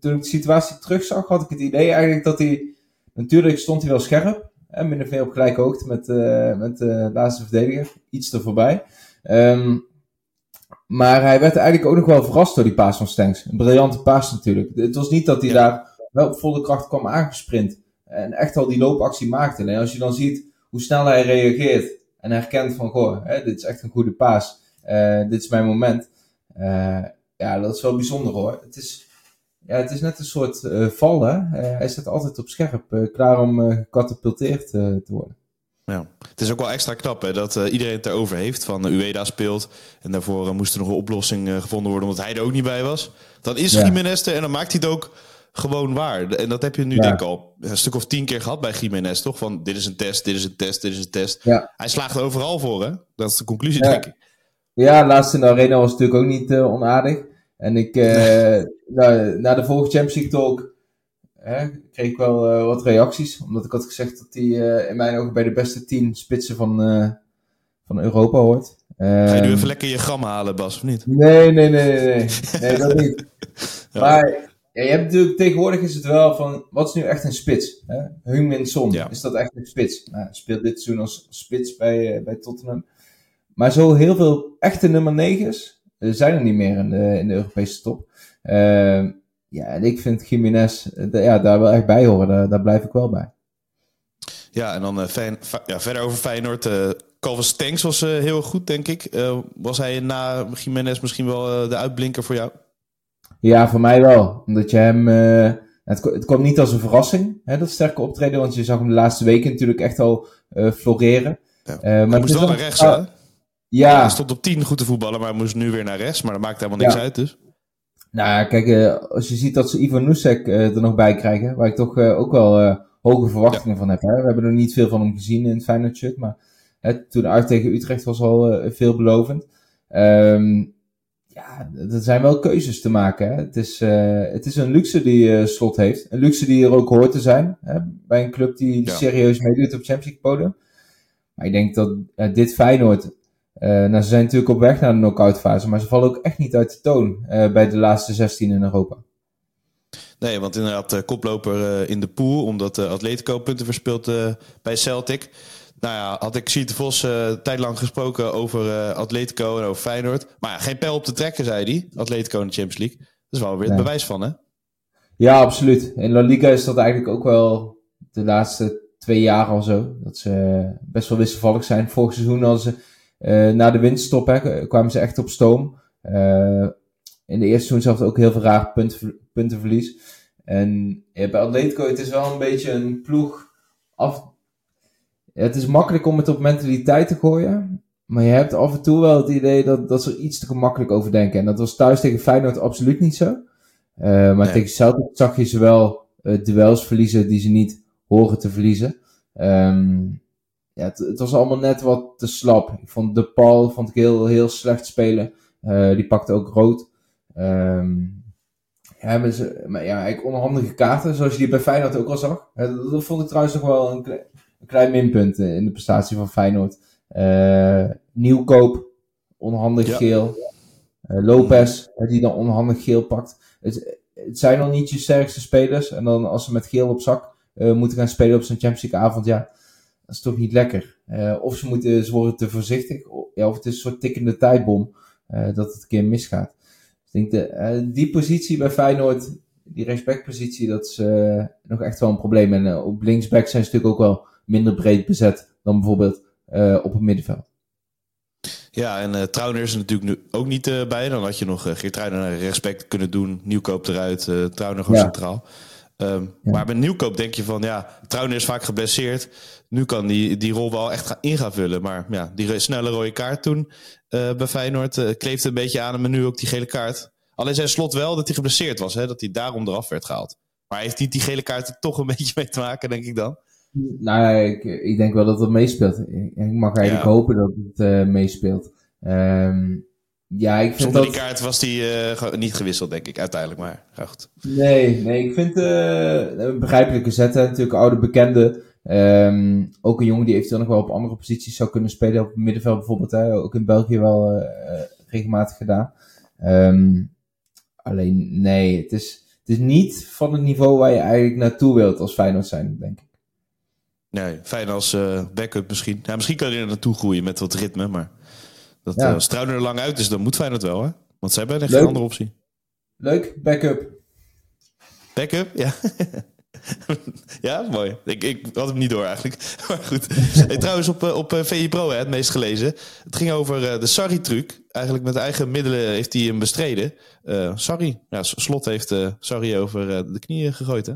toen 0.00 0.12
ik 0.12 0.22
de 0.22 0.28
situatie 0.28 0.78
terugzag, 0.78 1.26
had 1.26 1.42
ik 1.42 1.48
het 1.48 1.60
idee 1.60 1.92
eigenlijk 1.92 2.24
dat 2.24 2.38
hij... 2.38 2.72
Natuurlijk 3.14 3.58
stond 3.58 3.82
hij 3.82 3.90
wel 3.90 4.00
scherp. 4.00 4.50
Hè, 4.68 4.84
min 4.84 5.02
of 5.02 5.10
meer 5.10 5.22
op 5.22 5.32
gelijke 5.32 5.60
hoogte 5.60 5.86
met, 5.86 6.08
uh, 6.08 6.56
met 6.56 6.78
de 6.78 7.10
laatste 7.12 7.42
verdediger. 7.42 7.92
Iets 8.10 8.32
er 8.32 8.40
voorbij. 8.40 8.82
Um, 9.22 9.86
maar 10.86 11.22
hij 11.22 11.40
werd 11.40 11.56
eigenlijk 11.56 11.90
ook 11.90 11.96
nog 11.96 12.06
wel 12.06 12.24
verrast 12.24 12.54
door 12.54 12.64
die 12.64 12.74
paas 12.74 12.96
van 12.96 13.06
Stenks. 13.06 13.44
Een 13.44 13.56
briljante 13.56 14.02
paas 14.02 14.32
natuurlijk. 14.32 14.70
Het 14.74 14.94
was 14.94 15.10
niet 15.10 15.26
dat 15.26 15.42
hij 15.42 15.50
ja. 15.50 15.54
daar 15.54 16.08
wel 16.12 16.26
op 16.26 16.38
volle 16.38 16.60
kracht 16.60 16.88
kwam 16.88 17.06
aangesprint 17.06 17.80
en 18.08 18.32
echt 18.32 18.56
al 18.56 18.66
die 18.66 18.78
loopactie 18.78 19.28
maakte. 19.28 19.64
En 19.64 19.78
als 19.78 19.92
je 19.92 19.98
dan 19.98 20.14
ziet 20.14 20.44
hoe 20.68 20.80
snel 20.80 21.04
hij 21.04 21.22
reageert 21.22 21.92
en 22.20 22.30
herkent 22.30 22.74
van, 22.74 22.90
goh, 22.90 23.24
hè, 23.24 23.44
dit 23.44 23.58
is 23.58 23.64
echt 23.64 23.82
een 23.82 23.90
goede 23.90 24.12
paas, 24.12 24.60
uh, 24.88 25.28
dit 25.28 25.42
is 25.42 25.48
mijn 25.48 25.66
moment. 25.66 26.08
Uh, 26.58 27.04
ja, 27.36 27.60
dat 27.60 27.76
is 27.76 27.82
wel 27.82 27.96
bijzonder 27.96 28.32
hoor. 28.32 28.58
Het 28.64 28.76
is, 28.76 29.06
ja, 29.66 29.76
het 29.76 29.90
is 29.90 30.00
net 30.00 30.18
een 30.18 30.24
soort 30.24 30.62
uh, 30.62 30.86
val, 30.86 31.22
hè. 31.22 31.58
hij 31.60 31.88
staat 31.88 32.06
altijd 32.06 32.38
op 32.38 32.48
scherp, 32.48 33.08
klaar 33.12 33.40
om 33.40 33.70
gecatapulteerd 33.70 34.70
te 34.70 35.02
worden. 35.06 35.36
Ja. 35.84 36.06
Het 36.28 36.40
is 36.40 36.50
ook 36.50 36.58
wel 36.58 36.70
extra 36.70 36.94
knap 36.94 37.22
hè, 37.22 37.32
dat 37.32 37.56
uh, 37.56 37.72
iedereen 37.72 37.96
het 37.96 38.06
erover 38.06 38.36
heeft. 38.36 38.64
Van 38.64 38.86
uh, 38.86 38.92
Ueda 38.92 39.24
speelt 39.24 39.68
en 40.00 40.10
daarvoor 40.10 40.46
uh, 40.46 40.52
moest 40.52 40.74
er 40.74 40.80
nog 40.80 40.88
een 40.88 40.94
oplossing 40.94 41.50
gevonden 41.60 41.90
worden 41.90 42.08
omdat 42.08 42.24
hij 42.24 42.34
er 42.34 42.42
ook 42.42 42.52
niet 42.52 42.62
bij 42.62 42.82
was. 42.82 43.10
Dan 43.40 43.56
is 43.56 43.72
ja. 43.72 43.84
Jiménez 43.84 44.26
er 44.26 44.34
en 44.34 44.40
dan 44.40 44.50
maakt 44.50 44.72
hij 44.72 44.80
het 44.82 44.90
ook 44.90 45.12
gewoon 45.58 45.94
waar. 45.94 46.30
En 46.30 46.48
dat 46.48 46.62
heb 46.62 46.76
je 46.76 46.84
nu 46.84 46.94
ja. 46.94 47.00
denk 47.00 47.14
ik 47.14 47.26
al 47.26 47.54
een 47.60 47.76
stuk 47.76 47.94
of 47.94 48.06
tien 48.06 48.24
keer 48.24 48.40
gehad 48.40 48.60
bij 48.60 48.72
Jiménez, 48.80 49.20
toch? 49.20 49.38
Van 49.38 49.62
dit 49.62 49.76
is 49.76 49.86
een 49.86 49.96
test, 49.96 50.24
dit 50.24 50.34
is 50.34 50.44
een 50.44 50.56
test, 50.56 50.82
dit 50.82 50.92
is 50.92 50.98
een 50.98 51.10
test. 51.10 51.44
Ja. 51.44 51.72
Hij 51.76 51.88
slaagt 51.88 52.20
overal 52.20 52.58
voor, 52.58 52.84
hè? 52.84 52.90
Dat 53.16 53.30
is 53.30 53.36
de 53.36 53.44
conclusie, 53.44 53.82
denk 53.82 54.06
ik. 54.06 54.12
Ja, 54.72 55.06
laatst 55.06 55.34
in 55.34 55.40
de 55.40 55.48
arena 55.48 55.78
was 55.78 55.90
natuurlijk 55.90 56.18
ook 56.18 56.26
niet 56.26 56.50
uh, 56.50 56.72
onaardig. 56.72 57.18
En 57.56 57.76
ik, 57.76 57.96
uh, 57.96 58.62
na, 58.86 59.22
na, 59.38 59.54
de 59.54 59.64
vorige 59.64 59.90
Champions 59.90 60.14
League 60.14 60.30
talk 60.30 60.74
hè, 61.38 61.68
kreeg 61.92 62.10
ik 62.10 62.16
wel 62.16 62.52
uh, 62.52 62.64
wat 62.64 62.82
reacties. 62.82 63.40
Omdat 63.40 63.64
ik 63.64 63.72
had 63.72 63.84
gezegd 63.84 64.18
dat 64.18 64.28
hij 64.30 64.44
in 64.88 64.96
mijn 64.96 65.18
ogen 65.18 65.32
bij 65.32 65.42
de 65.42 65.52
beste 65.52 65.84
tien 65.84 66.14
spitsen 66.14 66.56
van, 66.56 66.76
van 67.86 68.00
Europa 68.00 68.38
hoort. 68.38 68.76
Ga 68.98 69.34
je 69.34 69.40
nu 69.40 69.52
even 69.52 69.66
lekker 69.66 69.88
je 69.88 69.98
gram 69.98 70.22
halen, 70.22 70.56
Bas, 70.56 70.76
of 70.76 70.82
niet? 70.82 71.06
Nee, 71.06 71.52
nee, 71.52 71.68
nee, 71.68 71.92
nee. 71.92 72.14
Nee, 72.14 72.28
nee 72.60 72.78
dat 72.78 72.94
niet. 72.94 73.24
ja. 73.92 74.00
Maar 74.00 74.47
ja, 74.78 74.84
je 74.84 74.90
hebt 74.90 75.04
natuurlijk, 75.04 75.36
tegenwoordig 75.36 75.80
is 75.80 75.94
het 75.94 76.04
wel 76.04 76.34
van, 76.34 76.64
wat 76.70 76.88
is 76.88 76.94
nu 76.94 77.02
echt 77.02 77.24
een 77.24 77.32
spits? 77.32 77.84
Heung-min 78.24 78.66
Son, 78.66 78.90
ja. 78.90 79.10
is 79.10 79.20
dat 79.20 79.34
echt 79.34 79.56
een 79.56 79.66
spits? 79.66 80.06
Nou, 80.10 80.28
speelt 80.30 80.62
dit 80.62 80.80
seizoen 80.80 81.04
als 81.04 81.26
spits 81.30 81.76
bij, 81.76 82.18
uh, 82.18 82.24
bij 82.24 82.34
Tottenham. 82.34 82.84
Maar 83.54 83.72
zo 83.72 83.94
heel 83.94 84.16
veel 84.16 84.56
echte 84.58 84.88
nummer 84.88 85.12
9's 85.12 85.82
uh, 85.98 86.12
zijn 86.12 86.34
er 86.34 86.42
niet 86.42 86.54
meer 86.54 86.76
in 86.76 86.90
de, 86.90 87.18
in 87.18 87.28
de 87.28 87.34
Europese 87.34 87.82
top. 87.82 88.08
Uh, 88.42 89.04
ja, 89.48 89.64
en 89.64 89.84
ik 89.84 90.00
vind 90.00 90.28
Jiménez 90.28 90.88
ja, 91.12 91.38
daar 91.38 91.60
wel 91.60 91.72
echt 91.72 91.86
bij 91.86 92.06
horen, 92.06 92.28
daar, 92.28 92.48
daar 92.48 92.62
blijf 92.62 92.84
ik 92.84 92.92
wel 92.92 93.08
bij. 93.08 93.30
Ja, 94.50 94.74
en 94.74 94.80
dan 94.80 95.08
fijn, 95.08 95.38
ja, 95.66 95.80
verder 95.80 96.02
over 96.02 96.18
Feyenoord. 96.18 96.68
Calvin 97.20 97.44
Stenks 97.44 97.82
was 97.82 98.00
heel 98.00 98.42
goed, 98.42 98.66
denk 98.66 98.88
ik. 98.88 99.08
was 99.54 99.78
hij 99.78 100.00
na 100.00 100.46
Jiménez 100.54 101.00
misschien 101.00 101.26
wel 101.26 101.68
de 101.68 101.76
uitblinker 101.76 102.22
voor 102.22 102.34
jou? 102.34 102.50
Ja, 103.40 103.68
voor 103.68 103.80
mij 103.80 104.00
wel. 104.00 104.42
Omdat 104.46 104.70
je 104.70 104.76
hem. 104.76 105.08
Uh, 105.08 105.52
het, 105.84 106.04
het 106.04 106.24
kwam 106.24 106.42
niet 106.42 106.60
als 106.60 106.72
een 106.72 106.80
verrassing, 106.80 107.40
hè, 107.44 107.58
dat 107.58 107.70
sterke 107.70 108.00
optreden. 108.00 108.40
Want 108.40 108.54
je 108.54 108.64
zag 108.64 108.78
hem 108.78 108.88
de 108.88 108.94
laatste 108.94 109.24
weken 109.24 109.50
natuurlijk 109.50 109.80
echt 109.80 109.98
al 109.98 110.26
uh, 110.52 110.70
floreren. 110.70 111.38
Ja. 111.64 111.74
Uh, 111.74 111.80
maar 111.82 112.08
hij 112.08 112.20
moest 112.20 112.38
wel 112.38 112.48
naar 112.48 112.56
rechts, 112.56 112.80
hè? 112.80 112.96
Ja. 113.68 114.00
Hij 114.00 114.10
stond 114.10 114.30
op 114.30 114.42
10 114.42 114.64
goed 114.64 114.78
te 114.78 114.84
voetballen, 114.84 115.20
maar 115.20 115.28
hij 115.28 115.38
moest 115.38 115.54
nu 115.54 115.70
weer 115.70 115.84
naar 115.84 115.96
rechts. 115.96 116.22
Maar 116.22 116.32
dat 116.32 116.42
maakt 116.42 116.60
helemaal 116.60 116.78
niks 116.78 116.94
ja. 116.94 117.00
uit, 117.00 117.14
dus. 117.14 117.38
Nou, 118.10 118.46
kijk, 118.46 118.98
als 119.08 119.28
je 119.28 119.36
ziet 119.36 119.54
dat 119.54 119.70
ze 119.70 119.78
Ivan 119.78 120.04
Nusek 120.04 120.48
er 120.48 120.80
nog 120.80 120.94
bij 120.94 121.14
krijgen, 121.14 121.56
waar 121.56 121.68
ik 121.68 121.76
toch 121.76 121.98
ook 121.98 122.32
wel 122.32 122.78
hoge 123.02 123.28
verwachtingen 123.28 123.76
ja. 123.76 123.76
van 123.76 123.88
heb. 123.88 124.00
Hè? 124.00 124.14
We 124.14 124.26
hebben 124.26 124.44
nog 124.44 124.52
niet 124.52 124.72
veel 124.72 124.88
van 124.88 125.00
hem 125.00 125.12
gezien 125.12 125.44
in 125.44 125.54
het 125.54 125.64
Feyenoord 125.64 125.96
shirt, 125.96 126.16
maar 126.16 126.36
hè, 126.80 127.08
toen 127.08 127.26
uit 127.26 127.46
tegen 127.46 127.74
Utrecht 127.74 128.04
was 128.04 128.20
al 128.20 128.70
veelbelovend. 128.70 129.46
Um, 129.90 130.74
ja, 131.38 131.70
er 131.90 132.00
zijn 132.00 132.22
wel 132.22 132.38
keuzes 132.38 132.80
te 132.80 132.90
maken. 132.90 133.28
Hè. 133.28 133.34
Het, 133.34 133.56
is, 133.56 133.80
uh, 133.80 134.22
het 134.32 134.46
is 134.46 134.56
een 134.56 134.70
luxe 134.70 135.02
die 135.02 135.28
uh, 135.28 135.46
Slot 135.46 135.76
heeft. 135.76 136.06
Een 136.10 136.18
luxe 136.18 136.46
die 136.46 136.64
er 136.64 136.72
ook 136.72 136.88
hoort 136.88 137.12
te 137.12 137.20
zijn. 137.20 137.58
Hè, 137.60 137.78
bij 137.82 138.24
een 138.24 138.30
club 138.30 138.56
die 138.56 138.86
ja. 138.86 138.94
serieus 138.94 139.40
meedoet 139.40 139.74
op 139.74 139.84
Champions 139.84 140.04
League 140.04 140.20
podium. 140.20 140.56
Maar 141.34 141.46
ik 141.46 141.52
denk 141.52 141.74
dat 141.74 141.96
uh, 142.16 142.34
dit 142.34 142.54
Feyenoord 142.54 143.16
nou, 143.60 144.02
ze 144.02 144.08
zijn 144.08 144.22
natuurlijk 144.22 144.50
op 144.50 144.58
weg 144.58 144.80
naar 144.80 144.92
de 144.92 144.98
knock-out 144.98 145.40
fase, 145.40 145.68
maar 145.68 145.80
ze 145.80 145.86
vallen 145.86 146.08
ook 146.08 146.16
echt 146.16 146.38
niet 146.38 146.54
uit 146.54 146.70
de 146.70 146.80
toon 146.80 147.24
bij 147.28 147.68
de 147.68 147.76
laatste 147.76 148.14
16 148.14 148.50
in 148.50 148.62
Europa. 148.62 148.96
Nee, 150.18 150.40
want 150.40 150.56
inderdaad, 150.56 151.04
koploper 151.04 151.88
in 151.88 152.00
de 152.00 152.06
pool, 152.06 152.44
omdat 152.44 152.78
Atletico 152.78 153.38
punten 153.38 153.64
verspeelt 153.64 154.10
bij 154.62 154.76
Celtic. 154.76 155.30
Nou 155.80 155.94
ja, 155.94 156.16
had 156.18 156.36
ik 156.36 156.48
Siete 156.48 156.74
Vos 156.74 157.04
uh, 157.04 157.32
tijd 157.32 157.58
lang 157.58 157.78
gesproken 157.78 158.32
over 158.32 158.64
uh, 158.64 158.90
Atletico 158.90 159.58
en 159.58 159.64
over 159.64 159.82
Feyenoord. 159.82 160.26
Maar 160.38 160.50
ja, 160.50 160.58
geen 160.58 160.78
pijl 160.78 160.94
op 160.94 161.04
te 161.04 161.12
trekken, 161.12 161.44
zei 161.44 161.64
hij. 161.64 161.88
Atletico 161.94 162.40
in 162.40 162.46
de 162.46 162.52
Champions 162.52 162.78
League. 162.78 162.96
Dat 162.98 163.40
is 163.40 163.40
wel 163.40 163.58
weer 163.58 163.68
het 163.68 163.76
bewijs 163.76 164.04
van, 164.04 164.20
hè? 164.20 164.30
Ja, 165.16 165.40
absoluut. 165.40 165.92
In 165.96 166.12
La 166.12 166.20
Liga 166.20 166.48
is 166.48 166.64
dat 166.64 166.76
eigenlijk 166.76 167.08
ook 167.08 167.24
wel 167.24 167.78
de 168.12 168.24
laatste 168.24 168.80
twee 168.98 169.20
jaar 169.20 169.46
al 169.46 169.62
zo. 169.62 169.96
Dat 170.00 170.16
ze 170.16 170.64
best 170.80 171.08
wel 171.08 171.18
wisselvallig 171.18 171.64
zijn. 171.64 171.90
Vorig 171.90 172.12
seizoen 172.12 172.44
als 172.44 172.62
ze 172.62 172.74
uh, 173.18 173.54
na 173.54 173.70
de 173.70 173.78
winterstop 173.78 174.26
hè, 174.26 174.66
kwamen 174.66 174.90
ze 174.90 174.98
echt 174.98 175.18
op 175.18 175.28
stoom. 175.28 175.80
in 177.26 177.40
de 177.40 177.46
eerste 177.46 177.66
seizoen 177.66 177.80
zelfs 177.80 178.00
ook 178.00 178.16
heel 178.16 178.32
veel 178.32 178.42
raar 178.42 178.72
punten, 178.72 179.18
puntenverlies. 179.32 179.96
En 180.44 181.02
ja, 181.12 181.28
bij 181.28 181.40
Atletico, 181.40 181.86
het 181.86 181.98
is 181.98 182.08
wel 182.08 182.32
een 182.32 182.38
beetje 182.38 182.70
een 182.70 183.02
ploeg 183.02 183.46
af 183.94 184.36
het 185.44 185.56
is 185.56 185.66
makkelijk 185.66 186.06
om 186.06 186.16
het 186.18 186.28
op 186.28 186.38
mentaliteit 186.38 187.08
te 187.08 187.14
gooien. 187.14 187.82
Maar 188.04 188.22
je 188.22 188.30
hebt 188.30 188.54
af 188.54 188.74
en 188.74 188.82
toe 188.82 189.00
wel 189.00 189.16
het 189.16 189.28
idee 189.28 189.64
dat, 189.64 189.88
dat 189.88 190.02
ze 190.02 190.10
er 190.10 190.18
iets 190.18 190.38
te 190.38 190.46
gemakkelijk 190.46 190.90
over 190.90 191.10
denken. 191.10 191.40
En 191.40 191.44
dat 191.44 191.58
was 191.58 191.76
thuis 191.76 192.00
tegen 192.00 192.18
Feyenoord 192.18 192.58
absoluut 192.58 193.00
niet 193.00 193.16
zo. 193.16 193.36
Uh, 194.02 194.36
maar 194.36 194.52
tegen 194.52 194.68
Celtic 194.68 195.08
zag 195.12 195.36
je 195.36 195.44
ze 195.44 195.58
wel 195.58 196.06
uh, 196.22 196.44
duels 196.44 196.86
verliezen 196.86 197.28
die 197.28 197.40
ze 197.40 197.48
niet 197.48 197.82
horen 198.06 198.38
te 198.38 198.50
verliezen. 198.50 198.96
Um, 199.34 200.22
ja, 200.72 200.84
het, 200.84 200.98
het, 200.98 201.18
was 201.18 201.34
allemaal 201.34 201.58
net 201.58 201.80
wat 201.80 202.12
te 202.16 202.26
slap. 202.26 202.78
Ik 202.82 202.88
vond 202.88 203.14
De 203.14 203.24
Paul 203.24 203.70
vond 203.70 203.88
ik 203.88 203.94
heel, 203.94 204.26
heel 204.26 204.48
slecht 204.48 204.86
spelen. 204.86 205.32
Uh, 205.62 205.94
die 205.94 206.06
pakte 206.06 206.32
ook 206.32 206.48
rood. 206.48 206.88
Um, 207.36 208.24
ja, 209.00 209.18
maar, 209.18 209.30
ze, 209.30 209.64
maar 209.66 209.84
ja, 209.84 210.20
onhandige 210.22 210.74
kaarten, 210.74 211.14
zoals 211.14 211.32
je 211.32 211.38
die 211.38 211.48
bij 211.48 211.60
Feyenoord 211.60 211.96
ook 211.96 212.08
al 212.08 212.16
zag. 212.16 212.50
dat 212.90 213.04
vond 213.04 213.22
ik 213.22 213.28
trouwens 213.28 213.54
nog 213.54 213.62
wel 213.62 213.90
een, 213.90 214.20
een 214.60 214.66
klein 214.66 214.90
minpunt 214.90 215.38
in 215.38 215.64
de 215.64 215.70
prestatie 215.70 216.16
van 216.16 216.28
Feyenoord. 216.28 216.78
Uh, 217.16 217.90
nieuwkoop, 218.12 218.86
onhandig 219.36 219.96
geel. 219.96 220.36
Uh, 221.08 221.24
Lopez, 221.24 221.86
die 222.08 222.20
dan 222.20 222.34
onhandig 222.34 222.84
geel 222.84 223.02
pakt. 223.02 223.38
Het, 223.60 223.98
het, 224.14 224.38
zijn 224.38 224.58
nog 224.58 224.70
niet 224.70 224.90
je 224.90 224.98
sterkste 224.98 225.40
spelers. 225.40 225.90
En 225.90 226.04
dan 226.04 226.24
als 226.24 226.44
ze 226.44 226.52
met 226.52 226.66
geel 226.66 226.88
op 226.88 227.00
zak 227.00 227.36
moeten 227.54 227.98
gaan 227.98 228.08
spelen 228.08 228.36
op 228.36 228.42
zo'n 228.42 228.58
Champions 228.58 228.82
League 228.82 229.10
avond, 229.10 229.26
ja, 229.26 229.38
dat 230.06 230.14
is 230.14 230.20
toch 230.20 230.36
niet 230.36 230.52
lekker. 230.52 230.98
of 231.40 231.56
ze, 231.56 231.68
moeten, 231.68 232.04
ze 232.04 232.12
worden 232.12 232.36
te 232.36 232.48
voorzichtig, 232.48 233.06
of, 233.06 233.26
ja, 233.34 233.48
of 233.48 233.56
het 233.56 233.66
is 233.66 233.74
een 233.74 233.80
soort 233.80 234.00
tikkende 234.00 234.36
tijdbom 234.36 234.96
dat 235.28 235.72
het 235.72 235.82
een 235.82 235.88
keer 235.88 236.04
misgaat. 236.04 236.54
Dus 237.04 237.22
ik 237.22 237.30
denk, 237.30 237.50
de, 237.50 237.90
die 237.92 238.10
positie 238.10 238.58
bij 238.58 238.70
Feyenoord, 238.70 239.30
die 239.64 239.84
respectpositie, 239.84 240.68
dat 240.68 240.84
is 240.84 240.96
nog 241.62 241.80
echt 241.80 242.00
wel 242.00 242.10
een 242.10 242.18
probleem. 242.18 242.52
En 242.52 242.82
op 242.82 243.02
linksback 243.02 243.46
zijn 243.46 243.64
ze 243.64 243.70
natuurlijk 243.70 244.00
ook 244.00 244.06
wel 244.06 244.26
minder 244.48 244.74
breed 244.74 245.06
bezet 245.06 245.48
dan 245.62 245.78
bijvoorbeeld 245.78 246.20
uh, 246.52 246.78
op 246.82 246.92
het 246.92 247.02
middenveld. 247.02 247.50
Ja, 248.70 249.00
en 249.00 249.14
uh, 249.14 249.22
Trauner 249.22 249.62
is 249.62 249.72
er 249.72 249.78
natuurlijk 249.78 250.08
nu 250.08 250.26
ook 250.30 250.46
niet 250.46 250.66
uh, 250.66 250.86
bij. 250.86 251.08
Dan 251.08 251.22
had 251.22 251.38
je 251.38 251.44
nog 251.44 251.66
uh, 251.66 251.74
Geertruiden 251.74 252.18
naar 252.18 252.36
respect 252.36 252.88
kunnen 252.88 253.10
doen. 253.10 253.40
Nieuwkoop 253.44 253.86
eruit, 253.86 254.26
uh, 254.26 254.44
Trauner 254.44 254.84
gewoon 254.84 255.00
ja. 255.00 255.04
centraal. 255.04 255.46
Um, 255.96 256.34
ja. 256.42 256.52
Maar 256.52 256.66
met 256.66 256.76
Nieuwkoop 256.76 257.16
denk 257.16 257.34
je 257.34 257.44
van, 257.44 257.62
ja, 257.62 258.00
Trauner 258.06 258.36
is 258.36 258.44
vaak 258.44 258.62
geblesseerd. 258.62 259.28
Nu 259.68 259.84
kan 259.84 260.06
die, 260.06 260.36
die 260.36 260.52
rol 260.52 260.70
wel 260.70 260.92
echt 260.92 261.06
gaan, 261.06 261.18
in 261.20 261.38
gaan 261.38 261.52
vullen. 261.52 261.82
Maar 261.82 262.06
ja, 262.10 262.32
die 262.34 262.58
snelle 262.58 262.90
rode 262.90 263.12
kaart 263.12 263.42
toen 263.42 263.72
bij 264.08 264.46
Feyenoord 264.46 265.16
kleefde 265.16 265.48
een 265.48 265.54
beetje 265.54 265.80
aan. 265.80 266.04
En 266.04 266.10
nu 266.10 266.24
ook 266.24 266.38
die 266.38 266.48
gele 266.48 266.66
kaart. 266.66 267.10
Alleen 267.34 267.54
zijn 267.54 267.68
slot 267.68 267.92
wel 267.92 268.16
dat 268.16 268.26
hij 268.26 268.34
geblesseerd 268.34 268.78
was. 268.78 268.94
Hè, 268.94 269.06
dat 269.06 269.20
hij 269.20 269.30
daarom 269.30 269.68
eraf 269.68 269.88
werd 269.88 270.04
gehaald. 270.04 270.36
Maar 270.68 270.80
heeft 270.80 270.98
niet 270.98 271.12
die 271.12 271.20
gele 271.20 271.42
kaart 271.42 271.68
er 271.68 271.78
toch 271.80 271.98
een 271.98 272.06
beetje 272.16 272.32
mee 272.34 272.48
te 272.48 272.60
maken, 272.60 272.88
denk 272.88 273.04
ik 273.04 273.16
dan? 273.16 273.38
Nou, 274.00 274.36
ik, 274.36 274.64
ik 274.64 274.96
denk 274.96 275.14
wel 275.14 275.24
dat 275.24 275.40
het 275.40 275.50
meespeelt. 275.50 275.98
Ik, 275.98 276.32
ik 276.34 276.52
mag 276.52 276.76
eigenlijk 276.76 277.06
ja. 277.06 277.12
hopen 277.12 277.36
dat 277.36 277.50
het 277.66 277.78
uh, 277.78 278.12
meespeelt. 278.12 278.72
Um, 279.00 279.86
ja, 280.26 280.58
ik 280.58 280.68
vind 280.68 280.82
Zonder 280.82 281.02
dat... 281.02 281.12
die 281.12 281.20
kaart 281.20 281.40
was 281.40 281.58
die 281.58 281.80
uh, 281.80 282.32
niet 282.32 282.54
gewisseld, 282.54 282.90
denk 282.90 283.06
ik, 283.06 283.18
uiteindelijk. 283.18 283.60
Maar 283.60 283.84
goed. 283.94 284.30
Nee, 284.42 285.02
nee, 285.02 285.24
ik 285.24 285.34
vind 285.34 285.56
uh, 285.56 286.38
een 286.38 286.58
begrijpelijke 286.58 287.10
zetten. 287.10 287.42
Natuurlijk 287.42 287.72
oude 287.72 287.98
bekende. 287.98 288.62
Um, 288.84 289.70
ook 289.80 290.00
een 290.00 290.06
jongen 290.06 290.26
die 290.26 290.34
eventueel 290.34 290.60
nog 290.60 290.68
wel 290.68 290.82
op 290.82 290.90
andere 290.90 291.16
posities 291.16 291.56
zou 291.56 291.70
kunnen 291.70 291.90
spelen. 291.90 292.22
Op 292.22 292.28
het 292.28 292.36
middenveld 292.36 292.78
bijvoorbeeld. 292.78 293.10
Hè. 293.10 293.34
Ook 293.34 293.54
in 293.54 293.64
België 293.64 293.98
wel 293.98 294.42
regelmatig 295.06 295.56
gedaan. 295.56 295.92
Um, 296.44 297.14
alleen, 297.76 298.40
nee, 298.40 298.82
het 298.82 298.92
is, 298.92 299.38
het 299.40 299.48
is 299.48 299.58
niet 299.58 300.06
van 300.06 300.32
het 300.32 300.42
niveau 300.42 300.78
waar 300.78 300.92
je 300.92 300.98
eigenlijk 300.98 301.36
naartoe 301.36 301.74
wilt 301.74 301.98
als 301.98 302.14
Feyenoord 302.14 302.46
zijn, 302.46 302.76
denk 302.80 303.00
ik. 303.00 303.06
Nee, 304.10 304.40
fijn 304.42 304.68
als 304.68 304.94
uh, 304.94 305.24
backup 305.34 305.68
misschien. 305.68 306.00
Ja, 306.02 306.14
misschien 306.14 306.36
kan 306.36 306.50
je 306.50 306.58
er 306.58 306.66
naartoe 306.66 306.94
groeien 306.94 307.24
met 307.24 307.38
wat 307.38 307.54
ritme, 307.54 307.88
maar 307.88 308.10
dat, 308.82 308.94
ja. 308.94 309.14
als 309.14 309.24
Struiner 309.24 309.54
er 309.54 309.60
lang 309.60 309.78
uit 309.78 309.98
is, 309.98 310.08
dan 310.08 310.20
moet 310.20 310.36
Feyenoord 310.36 310.62
wel, 310.62 310.82
hè? 310.82 310.90
Want 311.18 311.32
ze 311.32 311.38
hebben 311.38 311.60
echt 311.60 311.72
geen 311.72 311.86
andere 311.86 312.04
optie. 312.04 312.34
Leuk, 312.96 313.34
backup. 313.42 313.90
Backup, 315.14 315.48
ja. 315.54 315.74
ja, 317.40 317.68
mooi. 317.70 317.96
Ik, 318.04 318.24
ik 318.24 318.46
had 318.52 318.68
hem 318.68 318.78
niet 318.78 318.90
door 318.90 319.04
eigenlijk. 319.04 319.36
Maar 319.68 319.78
goed. 319.78 320.06
Hey, 320.46 320.56
trouwens, 320.56 320.88
op, 320.88 321.02
op 321.02 321.40
VI 321.42 321.68
Pro, 321.68 321.90
hè, 321.90 321.96
het 321.96 322.08
meest 322.08 322.30
gelezen. 322.30 322.74
Het 323.04 323.16
ging 323.16 323.30
over 323.30 323.62
uh, 323.62 323.80
de 323.80 323.86
Sarri-truc. 323.86 324.60
Eigenlijk 324.68 325.04
met 325.04 325.16
eigen 325.16 325.50
middelen 325.50 325.88
heeft 325.88 326.12
hij 326.12 326.22
hem 326.22 326.38
bestreden. 326.38 326.94
Uh, 327.24 327.56
Sarri, 327.56 327.98
ja, 328.10 328.22
Slot 328.22 328.64
heeft 328.64 328.90
uh, 328.90 329.08
Sarri 329.18 329.56
over 329.58 330.12
de 330.12 330.18
knieën 330.18 330.52
gegooid, 330.52 330.86
hè? 330.86 330.94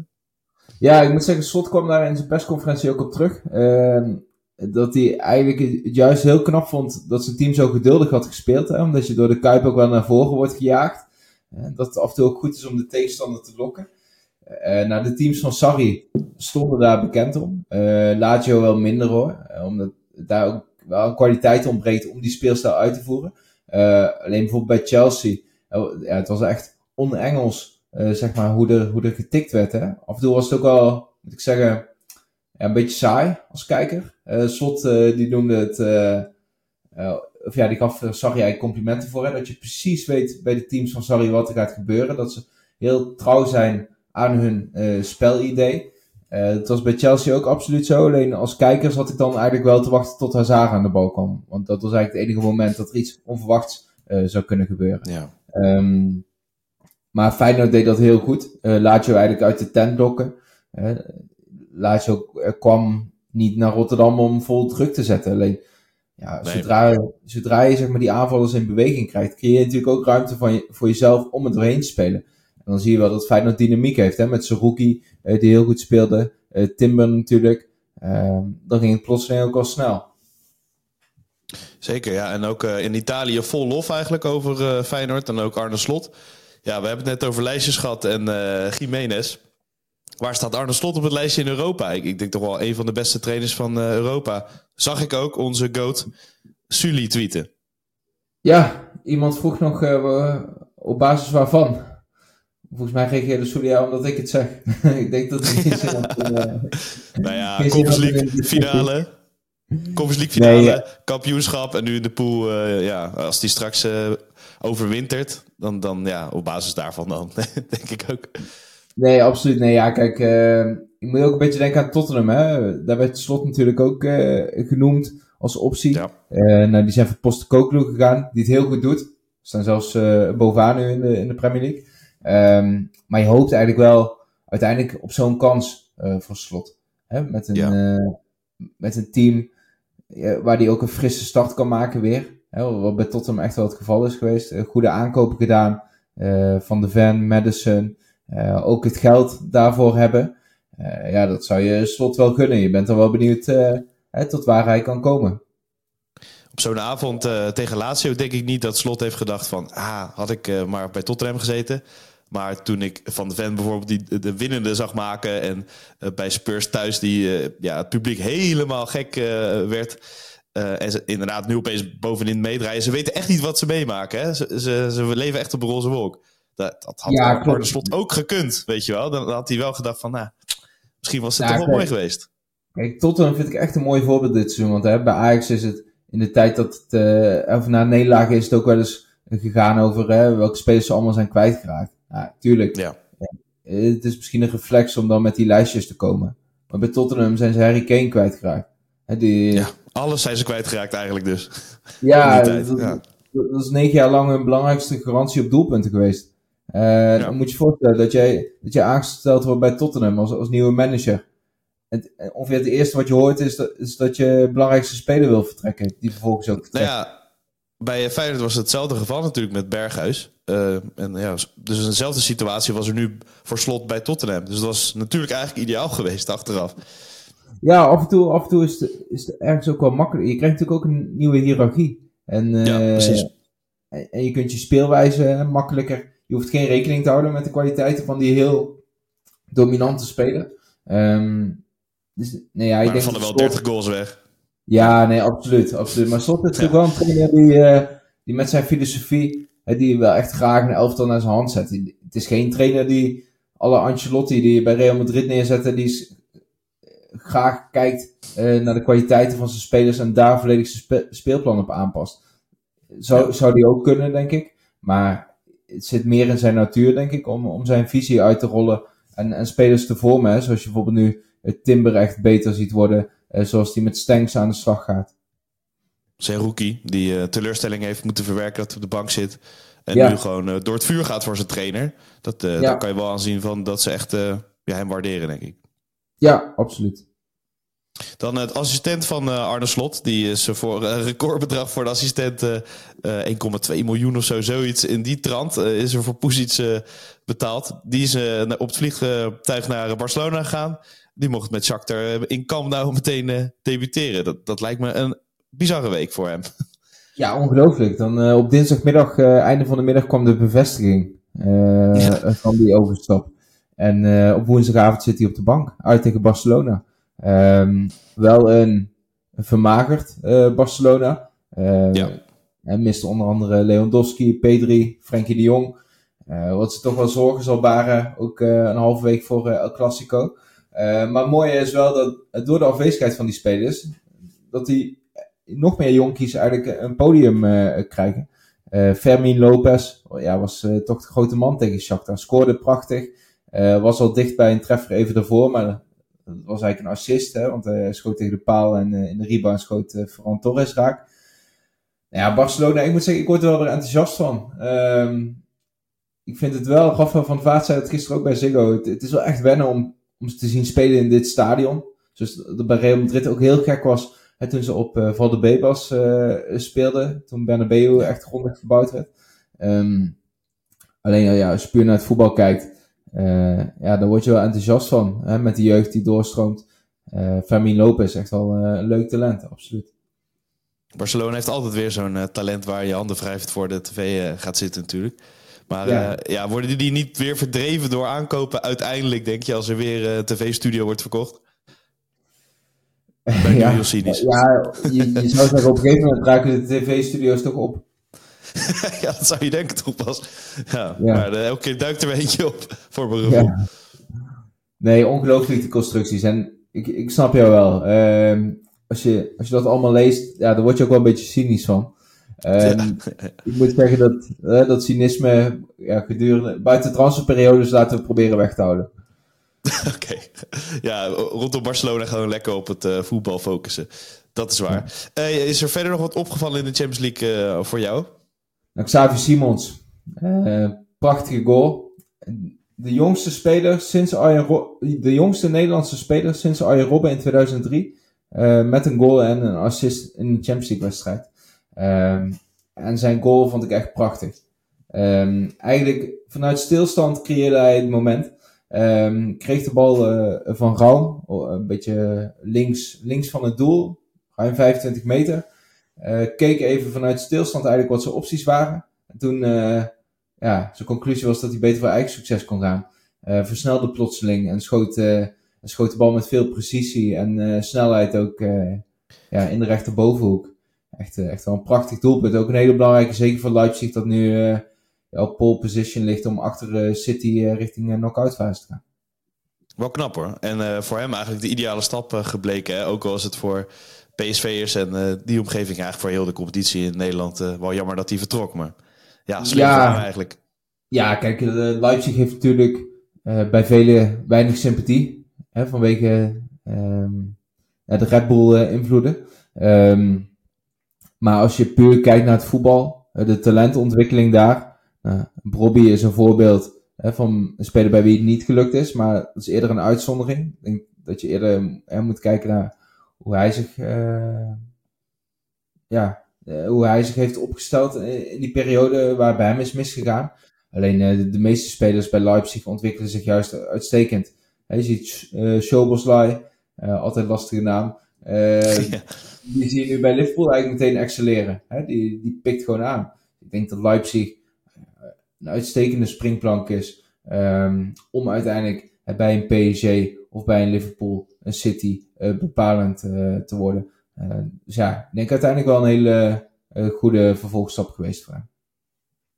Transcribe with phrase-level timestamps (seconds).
[0.83, 3.43] Ja, ik moet zeggen, Slot kwam daar in zijn persconferentie ook op terug.
[3.53, 4.09] Uh,
[4.57, 8.69] dat hij eigenlijk het juist heel knap vond dat zijn team zo geduldig had gespeeld.
[8.69, 11.07] Hè, omdat je door de Kuip ook wel naar voren wordt gejaagd.
[11.51, 13.89] En dat het af en toe ook goed is om de tegenstander te lokken.
[14.67, 17.65] Uh, nou, de teams van Sarri stonden daar bekend om.
[17.69, 19.37] Uh, Lazio wel minder hoor.
[19.65, 23.33] omdat daar ook wel kwaliteit ontbreekt om die speelstijl uit te voeren.
[24.25, 25.37] alleen bijvoorbeeld bij Chelsea.
[26.01, 29.73] ja, het was echt on-Engels uh, zeg maar, hoe er, hoe er getikt werd.
[29.73, 29.91] Hè?
[30.07, 31.87] Af en toe was het ook wel, moet ik zeggen,
[32.59, 34.15] ja, een beetje saai als kijker.
[34.25, 35.79] Uh, Slot uh, die noemde het,
[37.45, 39.27] of ja, die gaf Sarri complimenten voor.
[39.27, 39.33] Hè?
[39.33, 42.17] Dat je precies weet bij de teams van Sarri wat er gaat gebeuren.
[42.17, 42.45] Dat ze
[42.79, 44.71] heel trouw zijn aan hun
[45.05, 45.93] spelidee.
[46.29, 48.07] het was bij Chelsea ook absoluut zo.
[48.07, 51.11] Alleen als kijker zat ik dan eigenlijk wel te wachten tot Hazard aan de bal
[51.11, 51.45] kwam.
[51.49, 53.91] Want dat was eigenlijk het enige moment dat er iets onverwachts
[54.25, 55.01] zou kunnen gebeuren.
[55.03, 55.31] Ja.
[55.77, 56.25] Um,
[57.13, 58.59] maar Feyenoord deed dat heel goed.
[58.63, 60.35] Uh, Lazio eigenlijk uit de tent lokken.
[60.73, 60.91] Uh,
[61.73, 62.27] Lazio
[62.59, 65.33] kwam niet naar Rotterdam om vol druk te zetten.
[65.33, 65.61] Alleen,
[66.15, 69.93] ja, nee, zodra, zodra je zeg maar, die aanvallers in beweging krijgt, creëer je natuurlijk
[69.93, 72.25] ook ruimte van je, voor jezelf om het doorheen te spelen.
[72.57, 75.65] En dan zie je wel dat Feyenoord dynamiek heeft, hè, met Saruki, uh, die heel
[75.65, 76.33] goed speelde.
[76.53, 77.69] Uh, Timber natuurlijk.
[77.99, 80.05] Ehm, dan ging het plotseling ook al snel.
[81.79, 82.33] Zeker, ja.
[82.33, 85.29] En ook in Italië vol lof eigenlijk over Feyenoord.
[85.29, 86.11] En ook Arne Slot.
[86.65, 89.39] Ja, we hebben het net over lijstjes gehad en uh, Jiménez.
[90.17, 91.93] Waar staat Arne Slot op het lijstje in Europa?
[91.93, 94.47] Ik, ik denk toch wel een van de beste trainers van uh, Europa.
[94.75, 96.07] Zag ik ook onze GOAT
[96.69, 97.51] Sully tweeten.
[98.41, 100.43] Ja, iemand vroeg nog uh,
[100.75, 101.83] op basis waarvan.
[102.71, 104.47] Volgens mij reageerde Sully omdat ik het zeg.
[105.03, 106.17] ik denk dat het had.
[107.25, 109.09] nou ja, Conference League finale.
[109.95, 112.53] Conference League finale, kampioenschap en nu in de pool.
[112.67, 113.87] Ja, als die straks
[114.63, 117.31] overwintert, dan, dan ja, op basis daarvan dan,
[117.71, 118.29] denk ik ook.
[118.95, 119.59] Nee, absoluut.
[119.59, 120.67] Nee, ja, kijk, uh,
[120.99, 122.29] ik moet ook een beetje denken aan Tottenham.
[122.29, 122.85] Hè?
[122.85, 124.05] Daar werd Slot natuurlijk ook
[124.69, 125.93] genoemd als optie.
[125.93, 126.11] Ja.
[126.67, 128.99] nou, die zijn voor Postecoglou gegaan, die het heel goed doet.
[128.99, 129.09] Ze
[129.41, 129.93] staan zelfs
[130.37, 131.85] bovenaan nu in de, in de Premier League.
[132.59, 134.17] Um, maar je hoopt eigenlijk wel
[134.47, 136.79] uiteindelijk op zo'n kans voor Slot.
[137.07, 137.23] Hè?
[137.23, 138.19] Met, een,
[138.77, 139.51] met een team
[140.43, 142.42] waar hij ook een frisse start kan maken weer.
[142.61, 144.55] Wat bij Tottenham echt wel het geval is geweest.
[144.69, 145.83] goede aankopen gedaan
[146.17, 147.97] uh, van de Van, Madison.
[148.35, 150.37] Uh, ook het geld daarvoor hebben.
[151.05, 152.59] Ja, dat zou je slot wel kunnen.
[152.59, 153.47] Je bent er wel benieuwd
[154.11, 155.43] hè, tot waar hij kan komen.
[156.51, 157.21] Op zo'n avond
[157.55, 159.71] tegen Lazio denk ik niet dat Slot heeft gedacht van...
[159.71, 161.83] Ah, had ik maar bij Tottenham gezeten.
[162.29, 165.67] Maar toen ik van de Ven bijvoorbeeld die de winnende zag maken en
[166.15, 169.15] bij Spurs thuis die ja, het publiek helemaal gek
[170.53, 170.81] uh, werd.
[170.81, 172.83] en ze inderdaad nu opeens bovenin meedraaien.
[172.83, 174.21] Ze weten echt niet wat ze meemaken.
[174.21, 174.35] Hè?
[174.35, 176.25] Ze, ze, ze leven echt op een roze wolk.
[176.55, 179.11] Dat, dat had ja, Arne Slot ook gekund, weet je wel.
[179.11, 180.29] Dan, dan, had hij wel gedacht van, nou,
[180.99, 182.31] misschien was het toch wel mooi geweest.
[182.73, 184.73] Kijk, Tottenham vind ik echt een mooi voorbeeld dit seizoen.
[184.73, 188.45] Want hè, bij Ajax is het in de tijd dat het, of na nederlaag is
[188.45, 191.93] het ook wel eens gegaan over hè, welke spelers ze allemaal zijn kwijtgeraakt.
[192.09, 192.77] Ja, tuurlijk.
[192.77, 192.97] Ja.
[193.63, 196.37] Het is misschien een reflex om dan met die lijstjes te komen.
[196.69, 198.69] Maar bij Tottenham zijn ze Harry Kane kwijtgeraakt.
[199.19, 199.53] Die...
[199.53, 201.51] Ja, alles zijn ze kwijtgeraakt eigenlijk dus.
[201.99, 203.01] Ja, dat, ja.
[203.33, 206.31] dat, is negen jaar lang hun belangrijkste garantie op doelpunten geweest.
[206.75, 210.33] Uh, Dan moet je je voorstellen dat jij, dat jij aangesteld wordt bij Tottenham als,
[210.33, 211.25] als nieuwe manager.
[211.89, 215.45] En, ongeveer het eerste wat je hoort is dat, is dat je belangrijkste speler wil
[215.45, 215.95] vertrekken.
[216.01, 217.23] Die vervolgens ook Nou ja,
[217.79, 220.31] bij Feyenoord was het hetzelfde geval natuurlijk met Berghuis.
[220.45, 224.45] Uh, en ja, dus dezelfde situatie was er nu voor slot bij Tottenham.
[224.45, 226.75] Dus dat was natuurlijk eigenlijk ideaal geweest achteraf.
[227.61, 230.29] Ja, af en toe, af en toe is, het, is het ergens ook wel makkelijk.
[230.29, 232.11] Je krijgt natuurlijk ook een nieuwe hiërarchie.
[232.25, 233.27] En, ja, uh, precies.
[233.89, 236.21] En, je kunt je speelwijze makkelijker.
[236.27, 238.85] Je hoeft geen rekening te houden met de kwaliteiten van die heel
[239.45, 240.53] dominante speler.
[240.91, 241.65] Um,
[242.15, 244.21] dus, nee, ja, ik denk van er wel 30 goals weg.
[244.65, 245.75] Ja, nee, absoluut.
[245.75, 246.09] absoluut.
[246.09, 247.81] Maar Slot is natuurlijk wel een trainer die, uh,
[248.25, 251.71] die met zijn filosofie die wel echt graag een elftal naar zijn hand zet.
[252.05, 256.17] Het is geen trainer die alle Ancelotti die je bij Real Madrid neerzet, die
[257.13, 261.59] graag kijkt uh, naar de kwaliteiten van zijn spelers en daar volledig zijn spe speelplan
[261.59, 262.23] op aanpast.
[262.99, 264.55] Zou, zou die ook kunnen, denk ik.
[264.79, 268.47] Maar het zit meer in zijn natuur, denk ik, om, om zijn visie uit te
[268.47, 268.83] rollen
[269.15, 270.33] en, en spelers te vormen.
[270.33, 270.41] Hè?
[270.41, 274.37] Zoals je bijvoorbeeld nu het Timber echt beter ziet worden, uh, zoals die met Stenks
[274.37, 275.15] aan de slag gaat
[276.25, 279.39] zijn rookie, die uh, teleurstelling heeft moeten verwerken dat hij op de bank zit.
[279.85, 281.95] En nu gewoon uh, door het vuur gaat voor zijn trainer.
[282.21, 284.13] Dat, uh, Daar kan je wel aanzien van dat ze echt
[284.65, 285.57] ja, hem waarderen, denk ik.
[286.23, 287.07] Ja, absoluut.
[288.17, 290.05] Dan het assistent van Arne Slot.
[290.05, 294.85] Die is voor een recordbedrag voor de assistent 1,2 miljoen of zo, zoiets.
[294.85, 296.83] In die trant is er voor Poesic
[297.25, 297.81] betaald.
[297.83, 298.17] Die is
[298.59, 300.79] op het vliegtuig naar Barcelona gegaan.
[301.15, 304.25] Die mocht met Shakhtar in Camp nou meteen debuteren.
[304.25, 305.19] Dat, dat lijkt me een
[305.51, 306.41] bizarre week voor hem.
[307.15, 307.97] Ja, ongelooflijk.
[307.97, 313.32] Dan op dinsdagmiddag, einde van de middag, kwam de bevestiging uh, van die overstap.
[313.83, 316.85] En op woensdagavond zit hij op de bank, uit tegen Barcelona.
[317.25, 318.93] Um, wel een,
[319.37, 320.17] vermagerd
[320.57, 321.31] Barcelona.
[321.93, 322.09] ja.
[322.63, 325.77] En miste onder andere Lewandowski, Pedri, Frenkie de Jong.
[326.51, 330.37] wat ze toch wel zorgen zal baren, ook een halve week voor El Clasico.
[331.11, 333.89] maar het mooie is wel dat door de afwezigheid van die spelers,
[334.51, 335.03] dat die
[335.45, 338.29] nog meer jonkies eigenlijk een podium uh, krijgen.
[338.71, 342.19] Uh, Fermin Lopez ja, was uh, toch de grote man tegen Shakhtar.
[342.19, 343.09] Scoorde prachtig.
[343.81, 345.81] Was al dicht bij een treffer even daarvoor, maar dat
[346.45, 347.35] was eigenlijk een assist.
[347.35, 351.11] Hè, want hij schoot tegen de paal en in de rebound schoot Ferran Torres raak.
[352.11, 354.53] Nou ja, Barcelona, ik moet zeggen, ik word er wel weer enthousiast van.
[354.61, 355.45] Um,
[356.25, 359.11] ik vind het wel, Rafael van Vaart zei het gisteren ook bij Ziggo, het, is
[359.11, 361.85] wel echt wennen om, om ze te zien spelen in dit stadion.
[362.13, 366.35] Zoals dat bij Real Madrid ook heel gek was toen ze op uh, Valdebebas uh,
[366.57, 369.09] speelden, toen Bernabeu echt grondig verbouwd werd.
[369.59, 370.19] Um,
[371.01, 372.71] alleen ja, als je puur naar het voetbal kijkt, uh,
[373.81, 375.21] ja, daar word je wel enthousiast van.
[375.25, 376.67] Hè, met de jeugd die doorstroomt.
[377.15, 379.93] Uh, Fermin Lopez, echt wel een leuk talent, absoluut.
[380.97, 384.81] Barcelona heeft altijd weer zo'n talent waar je handen wrijft voor de tv gaat zitten
[384.81, 385.21] natuurlijk.
[385.69, 386.17] Maar ja.
[386.23, 386.49] ja.
[386.49, 390.85] worden die niet weer verdreven door aankopen uiteindelijk, denk je, als er weer een tv-studio
[390.85, 391.41] wordt verkocht?
[393.23, 394.21] Ben ja, heel cynisch.
[394.21, 397.85] Ja, je, je, zou zeggen, op een gegeven moment raken de tv-studio's toch op.
[399.03, 400.23] ja, dat zou je denken toch pas.
[400.71, 403.55] Ja, maar uh, elke keer duikt er weer eentje op voor beroep.
[404.77, 406.23] Nee, ongelooflijk de constructies.
[406.23, 407.87] En ik, ik snap jou wel.
[407.87, 408.53] Uh,
[408.87, 411.25] als je, als je dat allemaal leest, ja, dan word je ook wel een beetje
[411.25, 411.95] cynisch van.
[412.47, 412.97] Um,
[413.45, 418.55] Ik moet zeggen dat, uh, dat cynisme ja, gedurende, buiten transferperiodes laten we proberen weg
[418.55, 418.91] te houden.
[419.95, 420.15] Oké.
[420.81, 423.89] Ja, rondom Barcelona gaan we lekker op het uh, voetbal focussen.
[424.33, 425.11] Dat is waar.
[425.19, 428.05] Uh, is er verder nog wat opgevallen in de Champions League voor jou?
[428.73, 429.87] Nou, Simons.
[430.99, 431.95] prachtige goal.
[432.75, 434.47] De jongste speler sinds Arjen
[434.81, 437.99] de jongste Nederlandse speler sinds Arjen Robben in 2003.
[438.65, 441.31] met een goal en een assist in de Champions League wedstrijd.
[441.79, 442.39] Um,
[442.75, 444.37] en zijn goal vond ik echt prachtig.
[444.91, 448.33] Um, eigenlijk vanuit stilstand creëerde hij het moment.
[448.69, 453.99] Um, kreeg de bal uh, van Raum, een beetje links, links van het doel,
[454.35, 455.47] ruim 25 meter.
[456.05, 458.85] Uh, keek even vanuit stilstand eigenlijk wat zijn opties waren.
[459.07, 459.85] En toen, uh,
[460.39, 462.87] ja, zijn conclusie was dat hij beter voor eigen succes kon gaan.
[463.23, 465.01] versnelde plotseling en schoot,
[465.63, 468.41] schoot de bal met veel precisie en snelheid ook
[469.31, 470.51] ja, in de rechterbovenhoek.
[470.91, 472.35] Echt, echt wel een prachtig doelpunt.
[472.35, 474.55] Ook een hele belangrijke, zeker voor Leipzig, dat nu
[475.11, 478.83] op pole position ligt om achter City richting uh, knock-out fase te gaan.
[479.77, 480.37] Wel knap hoor.
[480.41, 482.87] En uh, voor hem eigenlijk de ideale stap uh, gebleken.
[482.87, 483.71] Ook al is het voor
[484.25, 488.09] PSV'ers en uh, die omgeving eigenlijk voor heel de competitie in Nederland wel jammer dat
[488.09, 488.55] hij vertrok.
[488.55, 488.75] Maar
[489.25, 490.37] ja, slim ja, eigenlijk.
[490.89, 491.41] Ja, kijk,
[491.81, 492.85] Leipzig heeft natuurlijk
[493.23, 495.27] bij velen weinig sympathie.
[495.51, 497.37] Hè, vanwege um,
[497.85, 499.17] de Red Bull invloeden.
[499.63, 500.31] Um,
[501.19, 504.77] maar als je puur kijkt naar het voetbal, de talentontwikkeling daar.
[505.03, 508.93] Uh, Bobby is een voorbeeld hè, van een speler bij wie het niet gelukt is,
[508.93, 510.39] maar dat is eerder een uitzondering.
[510.39, 512.77] Ik denk dat je eerder hè, moet kijken naar
[513.23, 514.53] hoe hij zich, uh,
[515.87, 520.33] ja, uh, hoe hij zich heeft opgesteld in die periode waar bij hem is misgegaan.
[520.71, 524.33] Alleen de, de, meeste spelers bij Leipzig ontwikkelen zich juist uitstekend.
[524.67, 526.41] je ziet uh, Shoboslai,
[526.77, 527.97] altijd lastige naam.
[529.43, 529.55] Ja.
[529.55, 531.63] Die zie je nu bij Liverpool eigenlijk meteen excelleren.
[531.69, 531.85] Hè?
[531.85, 533.13] Die, die pikt gewoon aan.
[533.39, 534.35] Ik denk dat Leipzig
[535.41, 541.59] een uitstekende springplank is um, om uiteindelijk bij een PSG of bij een Liverpool, een
[541.59, 543.91] City uh, bepalend uh, te worden.
[544.19, 546.49] Uh, dus ja, ik denk uiteindelijk wel een hele
[546.97, 548.49] goede vervolgstap geweest voor hem.